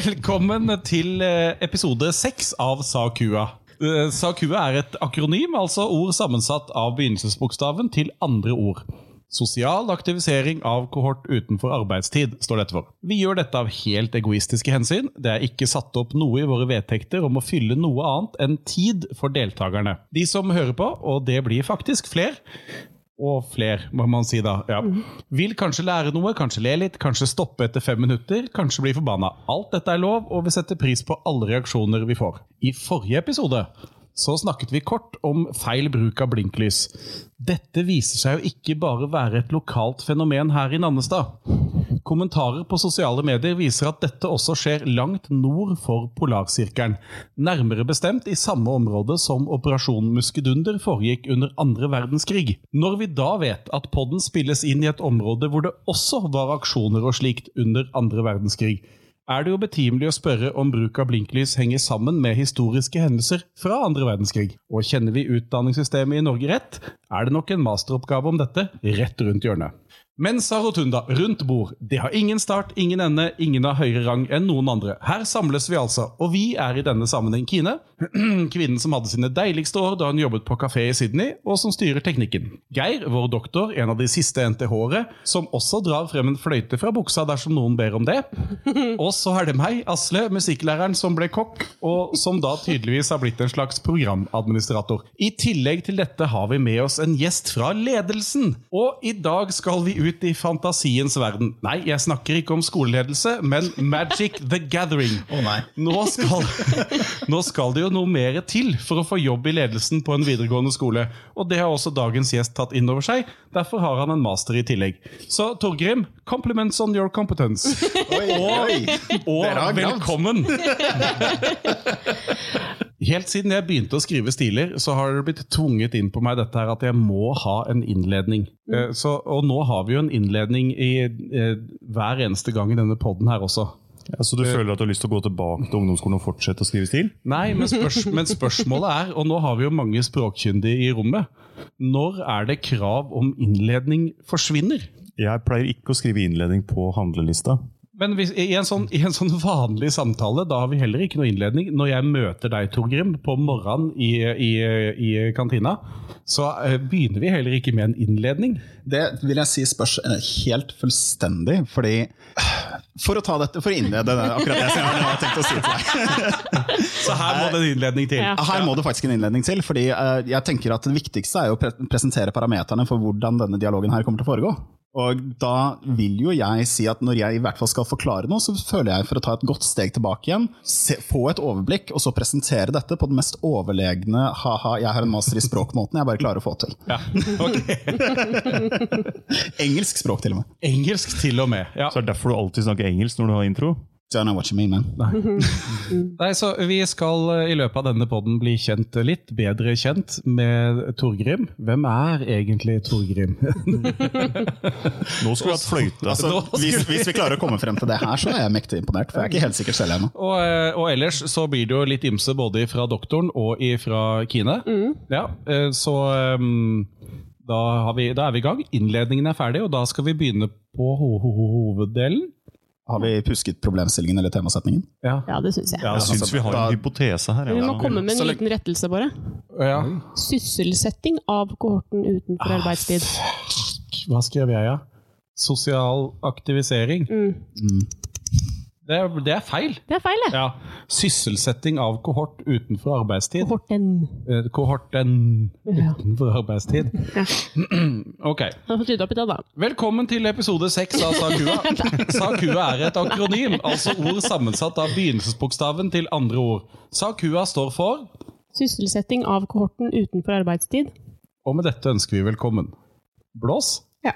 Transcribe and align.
Velkommen 0.00 0.70
til 0.86 1.20
eh, 1.20 1.58
episode 1.60 2.08
seks 2.16 2.54
av 2.62 2.80
Sa 2.88 3.02
kua. 3.12 3.42
Eh, 3.84 4.06
Sa 4.14 4.30
kua 4.32 4.62
er 4.70 4.78
et 4.80 4.94
akronym, 5.04 5.52
altså 5.58 5.84
ord 5.92 6.14
sammensatt 6.16 6.70
av 6.72 6.94
begynnelsesbokstaven 6.96 7.90
til 7.92 8.08
andre 8.24 8.54
ord. 8.54 8.80
Sosial 9.28 9.92
aktivisering 9.92 10.62
av 10.64 10.86
kohort 10.94 11.26
utenfor 11.28 11.74
arbeidstid, 11.76 12.38
står 12.40 12.62
dette 12.62 12.76
for. 12.78 12.88
Vi 13.04 13.18
gjør 13.20 13.42
dette 13.42 13.60
av 13.60 13.68
helt 13.82 14.16
egoistiske 14.16 14.72
hensyn. 14.72 15.10
Det 15.20 15.34
er 15.34 15.44
ikke 15.44 15.68
satt 15.68 15.92
opp 16.00 16.16
noe 16.16 16.40
i 16.40 16.48
våre 16.48 16.70
vedtekter 16.70 17.26
om 17.26 17.36
å 17.36 17.44
fylle 17.44 17.76
noe 17.76 18.06
annet 18.14 18.40
enn 18.46 18.56
tid 18.64 19.04
for 19.20 19.36
deltakerne. 19.36 19.98
De 20.16 20.24
som 20.24 20.48
hører 20.54 20.72
på, 20.80 20.88
og 20.96 21.26
det 21.28 21.42
blir 21.44 21.66
faktisk 21.66 22.08
fler, 22.08 22.40
og 23.20 23.44
fler, 23.52 23.86
må 23.92 24.06
man 24.10 24.26
si 24.26 24.40
da. 24.44 24.60
Ja. 24.70 24.80
Vil 25.36 25.54
kanskje 25.58 25.84
lære 25.86 26.14
noe, 26.16 26.32
kanskje 26.36 26.64
le 26.64 26.74
litt, 26.84 26.98
kanskje 27.02 27.28
stoppe 27.30 27.68
etter 27.68 27.84
fem 27.84 28.00
minutter, 28.00 28.48
kanskje 28.56 28.86
bli 28.86 28.96
forbanna. 28.96 29.34
Alt 29.52 29.76
dette 29.76 29.92
er 29.94 30.02
lov, 30.02 30.26
og 30.32 30.46
vi 30.46 30.56
setter 30.56 30.80
pris 30.80 31.04
på 31.06 31.18
alle 31.28 31.52
reaksjoner 31.52 32.08
vi 32.08 32.18
får. 32.18 32.40
I 32.64 32.74
forrige 32.76 33.20
episode 33.20 33.64
så 34.14 34.36
snakket 34.38 34.72
vi 34.74 34.82
kort 34.84 35.16
om 35.26 35.46
feil 35.56 35.90
bruk 35.92 36.20
av 36.20 36.32
blinklys. 36.34 36.86
Dette 37.40 37.84
viser 37.88 38.20
seg 38.20 38.38
jo 38.38 38.50
ikke 38.52 38.76
bare 38.82 39.08
være 39.10 39.40
et 39.40 39.52
lokalt 39.54 40.04
fenomen 40.04 40.52
her 40.54 40.74
i 40.74 40.80
Nannestad. 40.82 41.38
Kommentarer 42.04 42.64
på 42.68 42.78
sosiale 42.80 43.22
medier 43.26 43.54
viser 43.58 43.90
at 43.90 44.00
dette 44.02 44.28
også 44.28 44.56
skjer 44.58 44.84
langt 44.88 45.28
nord 45.32 45.76
for 45.80 46.08
polarsirkelen. 46.18 46.96
Nærmere 47.36 47.84
bestemt 47.86 48.28
i 48.28 48.38
samme 48.38 48.72
område 48.80 49.18
som 49.20 49.48
Operasjon 49.52 50.08
Muskedunder 50.16 50.80
foregikk 50.82 51.28
under 51.30 51.52
andre 51.60 51.90
verdenskrig. 51.92 52.58
Når 52.72 52.96
vi 53.02 53.10
da 53.20 53.34
vet 53.42 53.70
at 53.76 53.90
podden 53.94 54.22
spilles 54.22 54.64
inn 54.66 54.84
i 54.84 54.90
et 54.90 55.04
område 55.04 55.50
hvor 55.52 55.66
det 55.66 55.76
også 55.90 56.24
var 56.32 56.56
aksjoner 56.56 57.04
og 57.04 57.16
slikt 57.20 57.52
under 57.56 57.86
andre 57.96 58.26
verdenskrig, 58.26 58.80
er 59.30 59.44
det 59.44 59.52
jo 59.52 59.60
betimelig 59.62 60.08
å 60.10 60.14
spørre 60.16 60.50
om 60.58 60.72
bruk 60.74 60.98
av 60.98 61.10
blinklys 61.10 61.54
henger 61.60 61.82
sammen 61.82 62.18
med 62.22 62.38
historiske 62.38 62.98
hendelser 62.98 63.44
fra 63.58 63.78
andre 63.86 64.08
verdenskrig. 64.08 64.56
Og 64.72 64.86
kjenner 64.86 65.14
vi 65.14 65.28
utdanningssystemet 65.38 66.18
i 66.18 66.24
Norge 66.26 66.50
rett, 66.50 66.80
er 67.10 67.28
det 67.28 67.36
nok 67.36 67.52
en 67.54 67.62
masteroppgave 67.62 68.32
om 68.32 68.40
dette 68.40 68.66
rett 68.98 69.26
rundt 69.26 69.46
hjørnet. 69.46 69.76
Mensa 70.20 70.58
rotunda, 70.58 71.04
rundt 71.08 71.42
bord. 71.42 71.72
Det 71.78 71.96
har 71.96 72.14
ingen 72.14 72.40
start, 72.40 72.72
ingen 72.76 73.00
ende, 73.00 73.30
ingen 73.38 73.64
har 73.64 73.78
høyere 73.78 74.02
rang 74.04 74.26
enn 74.28 74.44
noen 74.44 74.66
andre. 74.68 74.98
Her 75.00 75.22
samles 75.24 75.64
vi 75.72 75.78
altså, 75.80 76.10
og 76.20 76.34
vi 76.34 76.42
er 76.60 76.76
i 76.76 76.82
denne 76.84 77.06
sammenheng 77.08 77.46
Kine, 77.48 77.78
kvinnen 78.52 78.76
som 78.82 78.92
hadde 78.92 79.08
sine 79.08 79.30
deiligste 79.32 79.80
år 79.80 79.96
da 79.96 80.10
hun 80.10 80.20
jobbet 80.20 80.44
på 80.44 80.58
kafé 80.60 80.84
i 80.90 80.96
Sydney, 80.98 81.38
og 81.48 81.56
som 81.62 81.72
styrer 81.72 82.04
teknikken. 82.04 82.50
Geir, 82.76 83.06
vår 83.08 83.30
doktor, 83.32 83.72
en 83.72 83.94
av 83.94 83.96
de 83.96 84.10
siste 84.12 84.44
NTH-ere, 84.44 85.06
som 85.24 85.48
også 85.56 85.80
drar 85.88 86.10
frem 86.12 86.34
en 86.34 86.36
fløyte 86.40 86.76
fra 86.76 86.92
buksa 86.92 87.24
dersom 87.24 87.56
noen 87.56 87.80
ber 87.80 87.96
om 87.96 88.04
det. 88.04 88.18
Og 89.00 89.14
så 89.16 89.32
er 89.40 89.48
det 89.48 89.56
meg, 89.56 89.80
Asle, 89.88 90.26
musikklæreren 90.28 90.92
som 90.98 91.16
ble 91.16 91.30
kokk, 91.32 91.64
og 91.80 92.12
som 92.20 92.42
da 92.44 92.52
tydeligvis 92.60 93.08
har 93.14 93.22
blitt 93.22 93.40
en 93.40 93.48
slags 93.48 93.80
programadministrator. 93.86 95.06
I 95.16 95.30
tillegg 95.40 95.86
til 95.86 95.96
dette 96.02 96.28
har 96.28 96.52
vi 96.52 96.60
med 96.60 96.82
oss 96.84 96.98
en 97.00 97.16
gjest 97.16 97.54
fra 97.54 97.72
ledelsen, 97.72 98.52
og 98.68 99.00
i 99.06 99.14
dag 99.16 99.52
skal 99.56 99.80
vi 99.86 99.96
ut 99.96 100.09
i 100.26 100.32
fantasiens 100.36 101.16
verden. 101.20 101.54
Nei, 101.64 101.78
jeg 101.88 102.02
snakker 102.02 102.38
ikke 102.40 102.54
om 102.56 102.62
skoleledelse, 102.64 103.36
men 103.46 103.68
Magic 103.78 104.40
the 104.42 104.58
Gathering. 104.60 105.14
Nei. 105.30 105.60
Nå 105.80 106.06
skal, 106.10 106.44
nå 107.32 107.40
skal 107.46 107.74
det 107.76 107.84
jo 107.86 107.90
noe 107.94 108.08
mer 108.10 108.40
til 108.50 108.74
for 108.82 109.00
å 109.00 109.06
få 109.06 109.16
jobb 109.20 109.46
i 109.50 109.56
ledelsen 109.60 110.02
på 110.06 110.14
en 110.16 110.26
videregående 110.26 110.72
skole. 110.74 111.06
Og 111.38 111.48
det 111.50 111.58
har 111.62 111.70
også 111.70 111.92
dagens 111.94 112.34
gjest 112.34 112.56
tatt 112.58 112.74
inn 112.76 112.90
over 112.92 113.04
seg. 113.06 113.30
Derfor 113.54 113.78
har 113.82 114.02
han 114.02 114.10
en 114.14 114.22
master 114.24 114.54
i 114.58 114.64
tillegg. 114.66 115.00
Så 115.30 115.54
Torgrim, 115.62 116.06
compliments 116.28 116.80
on 116.82 116.94
your 116.96 117.08
competence. 117.08 117.74
Oi, 118.18 118.28
oi. 118.36 118.78
Og 119.26 119.46
velkommen! 119.78 120.46
Helt 123.00 123.30
siden 123.32 123.54
jeg 123.54 123.64
begynte 123.64 123.96
å 123.96 124.02
skrive 124.04 124.32
stiler, 124.34 124.74
så 124.76 124.92
har 124.96 125.14
det 125.16 125.24
blitt 125.24 125.46
tvunget 125.48 125.94
inn 125.96 126.10
på 126.12 126.20
meg 126.24 126.36
dette 126.36 126.58
her 126.60 126.68
at 126.68 126.82
jeg 126.84 126.96
må 126.96 127.30
ha 127.32 127.62
en 127.72 127.80
innledning. 127.80 128.44
Mm. 128.68 128.92
Så, 128.96 129.14
og 129.24 129.46
nå 129.48 129.62
har 129.68 129.86
vi 129.88 129.96
jo 129.96 130.02
en 130.02 130.12
innledning 130.12 130.74
i 130.76 130.90
eh, 131.06 131.54
hver 131.88 132.20
eneste 132.26 132.52
gang 132.52 132.74
i 132.74 132.76
denne 132.76 132.98
poden 133.00 133.30
her 133.32 133.40
også. 133.46 133.70
Ja, 134.10 134.24
så 134.26 134.36
du 134.36 134.44
føler 134.44 134.72
at 134.72 134.80
du 134.80 134.84
har 134.84 134.90
lyst 134.90 135.04
til 135.04 135.10
å 135.10 135.14
gå 135.14 135.22
tilbake 135.24 135.70
til 135.70 135.80
ungdomsskolen 135.80 136.18
og 136.18 136.24
fortsette 136.24 136.64
å 136.64 136.68
skrive 136.68 136.88
stil? 136.90 137.10
Nei, 137.28 137.50
men, 137.56 137.70
spørs, 137.70 138.02
men 138.16 138.28
spørsmålet 138.28 138.92
er, 138.92 139.12
og 139.14 139.28
nå 139.30 139.40
har 139.44 139.56
vi 139.56 139.68
jo 139.68 139.74
mange 139.74 140.02
språkkyndige 140.04 140.88
i 140.88 140.94
rommet, 140.96 141.30
når 141.80 142.20
er 142.24 142.48
det 142.50 142.60
krav 142.66 143.12
om 143.16 143.32
innledning 143.40 144.10
forsvinner? 144.28 144.88
Jeg 145.20 145.44
pleier 145.46 145.72
ikke 145.72 145.94
å 145.94 145.98
skrive 145.98 146.24
innledning 146.24 146.64
på 146.68 146.90
handlelista. 146.96 147.58
Men 148.00 148.14
hvis, 148.16 148.30
i, 148.32 148.48
en 148.56 148.64
sånn, 148.64 148.86
I 148.96 149.02
en 149.04 149.12
sånn 149.12 149.32
vanlig 149.42 149.90
samtale 149.92 150.46
da 150.48 150.62
har 150.62 150.70
vi 150.72 150.80
heller 150.80 151.02
ikke 151.04 151.20
noe 151.20 151.28
innledning. 151.28 151.68
Når 151.76 151.90
jeg 151.90 152.06
møter 152.08 152.52
deg, 152.52 152.70
Torgrim, 152.72 153.12
på 153.20 153.36
morgenen 153.36 153.90
i, 154.00 154.14
i, 154.24 154.52
i 154.96 155.10
kantina, 155.36 155.76
så 156.24 156.46
eh, 156.64 156.78
begynner 156.80 157.20
vi 157.20 157.32
heller 157.34 157.56
ikke 157.58 157.74
med 157.76 157.90
en 157.90 157.96
innledning. 158.00 158.56
Det 158.88 159.02
vil 159.20 159.42
jeg 159.42 159.50
si 159.50 159.66
spørs 159.68 159.98
eh, 160.00 160.16
helt 160.46 160.72
fullstendig, 160.80 161.60
fordi 161.74 162.08
For 163.00 163.16
å 163.16 163.22
ta 163.24 163.36
dette, 163.40 163.60
for 163.60 163.72
å 163.72 163.76
innlede 163.76 164.16
det, 164.16 164.26
akkurat 164.32 164.60
det 164.60 164.72
som 164.72 164.80
jeg 164.80 165.04
har 165.04 165.20
tenkt 165.20 165.38
å 165.40 165.44
si 165.44 165.56
til 165.56 165.68
deg. 165.68 166.82
Så 167.04 167.16
her 167.20 167.38
må 167.38 167.46
det 167.52 167.60
en 167.60 167.70
innledning 167.74 168.10
til. 168.10 168.24
Ja. 168.24 168.34
Her 168.48 168.64
må 168.64 168.74
det 168.78 168.84
faktisk 168.86 169.08
en 169.08 169.14
innledning 169.18 169.44
til, 169.46 169.60
fordi 169.66 169.88
eh, 169.92 170.16
jeg 170.30 170.46
tenker 170.48 170.76
at 170.76 170.88
det 170.88 170.96
viktigste 170.96 171.44
er 171.44 171.52
å 171.52 171.60
presentere 171.90 172.32
parameterne 172.32 172.88
for 172.88 173.00
hvordan 173.02 173.40
denne 173.44 173.60
dialogen 173.60 173.92
her 173.92 174.06
kommer 174.06 174.22
til 174.22 174.28
å 174.28 174.32
foregå. 174.32 174.54
Og 174.98 175.20
da 175.38 175.78
vil 175.86 176.16
jo 176.18 176.32
jeg 176.34 176.64
si 176.66 176.86
at 176.90 177.02
når 177.04 177.18
jeg 177.20 177.38
i 177.38 177.42
hvert 177.42 177.58
fall 177.60 177.70
skal 177.70 177.86
forklare 177.86 178.30
noe, 178.30 178.42
så 178.42 178.54
føler 178.58 178.90
jeg 178.90 179.06
for 179.06 179.20
å 179.20 179.22
ta 179.22 179.34
et 179.36 179.44
godt 179.46 179.62
steg 179.66 179.92
tilbake 179.94 180.32
igjen, 180.32 180.48
se, 180.66 180.96
få 181.06 181.28
et 181.30 181.42
overblikk, 181.42 181.92
og 181.94 182.02
så 182.02 182.10
presentere 182.16 182.74
dette 182.74 182.98
på 182.98 183.08
den 183.10 183.20
mest 183.20 183.38
overlegne 183.46 184.24
ha-ha, 184.42 184.76
jeg 184.82 184.90
har 184.96 185.06
en 185.06 185.12
master 185.12 185.38
i 185.38 185.44
språk-måten 185.44 186.00
jeg 186.00 186.08
bare 186.10 186.22
klarer 186.22 186.42
å 186.42 186.44
få 186.44 186.56
til. 186.64 186.74
Ja, 186.90 186.98
ok. 187.46 187.70
Engelsk 189.66 190.02
språk, 190.02 190.24
til 190.24 190.34
og 190.34 190.42
med. 190.42 190.50
Engelsk 190.66 191.14
til 191.22 191.38
og 191.42 191.52
med. 191.54 191.70
Ja. 191.78 191.92
Så 191.92 192.00
er 192.00 192.08
det 192.08 192.14
derfor 192.16 192.34
du 192.34 192.40
alltid 192.40 192.66
snakker 192.66 192.90
engelsk 192.90 193.22
når 193.22 193.30
du 193.30 193.36
har 193.36 193.46
intro? 193.46 193.72
Don't 194.12 194.26
know 194.26 194.34
what 194.34 194.50
you 194.50 194.56
mean, 194.56 194.70
man. 194.70 194.84
Nei, 196.18 196.32
så 196.34 196.48
Vi 196.66 196.80
skal 196.90 197.28
eh, 197.30 197.52
i 197.52 197.54
løpet 197.54 197.78
av 197.78 197.92
denne 197.92 198.08
podden 198.10 198.40
bli 198.42 198.56
kjent 198.58 198.96
litt 199.06 199.30
bedre 199.38 199.76
kjent 199.78 200.16
med 200.26 200.80
Torgrim. 200.98 201.46
Hvem 201.62 201.86
er 201.86 202.24
egentlig 202.26 202.80
Torgrim? 202.88 203.36
Nå 205.22 205.36
skulle 205.38 205.52
vi 205.52 205.54
hatt 205.54 205.62
fløyte. 205.62 206.08
Altså, 206.10 206.42
hvis, 206.58 206.82
hvis 206.88 207.06
vi 207.06 207.14
klarer 207.14 207.38
å 207.38 207.42
komme 207.42 207.60
frem 207.62 207.78
til 207.78 207.86
det 207.86 208.00
her, 208.02 208.18
så 208.18 208.32
er 208.34 208.42
jeg 208.48 208.54
mektig 208.56 208.82
imponert. 208.82 209.14
For 209.14 209.22
jeg 209.22 209.30
er 209.30 209.34
ikke 209.36 209.44
helt 209.46 209.60
sikker 209.60 209.78
selv 209.78 210.00
ennå. 210.00 210.10
Og, 210.18 210.34
eh, 210.42 210.72
og 210.74 210.90
ellers 210.90 211.22
så 211.30 211.46
blir 211.52 211.70
det 211.70 211.78
jo 211.78 211.86
litt 211.94 212.08
ymse 212.10 212.34
både 212.34 212.66
fra 212.72 212.90
doktoren 212.90 213.30
og 213.30 213.62
fra 213.78 214.02
Kine. 214.26 214.58
Ja, 215.06 215.28
eh, 215.46 215.68
så 215.70 215.94
um, 216.34 216.82
da, 217.46 217.60
har 217.86 217.94
vi, 217.94 218.10
da 218.14 218.26
er 218.26 218.34
vi 218.34 218.42
i 218.42 218.44
gang. 218.44 218.66
Innledningen 218.74 219.30
er 219.30 219.38
ferdig, 219.38 219.62
og 219.64 219.72
da 219.74 219.82
skal 219.86 220.06
vi 220.06 220.18
begynne 220.18 220.50
på 220.76 220.90
ho 220.98 221.08
ho 221.22 221.32
ho 221.34 221.46
hoveddelen. 221.54 222.28
Har 222.90 223.00
vi 223.02 223.10
pusket 223.26 223.60
problemstillingen 223.62 224.18
eller 224.18 224.32
temasetningen? 224.34 224.82
Ja. 225.06 225.20
Ja, 225.28 225.38
det 225.44 225.52
syns 225.54 225.72
jeg. 225.76 225.80
Ja, 225.84 225.92
Jeg 225.98 226.02
syns 226.08 226.32
vi 226.34 226.42
har 226.42 226.56
en 226.58 226.74
hypotese 226.74 227.34
her. 227.36 227.50
Vi 227.54 227.60
må 227.62 227.76
komme 227.80 228.02
med 228.02 228.16
en 228.18 228.26
liten 228.30 228.50
rettelse, 228.50 228.88
bare. 228.90 229.10
ja. 229.60 229.80
Sysselsetting 230.18 231.18
av 231.30 231.54
kohorten 231.62 232.02
utenfor 232.06 232.56
arbeidstid. 232.58 233.06
Hva 234.10 234.22
skrev 234.26 234.50
jeg, 234.52 234.64
ja? 234.66 234.78
Sosial 235.40 236.10
aktivisering. 236.26 237.06
Mm. 237.08 237.80
Det, 238.90 238.96
er, 238.98 239.08
det 239.24 239.34
er 239.38 239.44
feil. 239.46 239.76
Det 239.88 239.96
er 240.00 240.02
feil, 240.04 240.24
det. 240.26 240.32
Ja. 240.34 240.48
Sysselsetting 240.90 241.78
av 241.78 242.00
kohort 242.02 242.40
utenfor 242.46 242.96
arbeidstid. 243.00 243.44
Kohorten. 243.46 244.08
Eh, 244.28 244.48
Kohorten 244.50 245.50
utenfor 245.64 246.38
arbeidstid. 246.38 246.90
Ja. 247.14 247.24
Ok. 248.30 248.40
Da 248.68 248.74
opp 248.74 249.12
i 249.12 249.14
det, 249.14 249.26
da. 249.30 249.36
Velkommen 249.54 250.08
til 250.10 250.26
episode 250.26 250.66
seks 250.70 250.98
av 251.06 251.14
Sakua. 251.14 251.54
Sakua 252.20 252.66
er 252.74 252.88
et 252.88 252.98
akronym, 252.98 253.54
altså 253.62 253.94
ord 254.02 254.18
sammensatt 254.26 254.80
av 254.82 254.90
begynnelsesbokstaven 254.96 255.92
til 255.94 256.10
andre 256.12 256.42
ord. 256.42 256.66
Sakua 256.90 257.46
står 257.46 257.70
for, 257.76 258.02
Sysselsetting 258.58 259.22
av 259.30 259.46
kohorten 259.46 259.94
utenfor 259.94 260.40
arbeidstid. 260.40 260.90
og 261.46 261.56
med 261.56 261.70
dette 261.70 261.86
ønsker 261.94 262.18
vi 262.18 262.26
velkommen. 262.32 262.74
Blås. 263.38 263.84
Ja. 264.04 264.12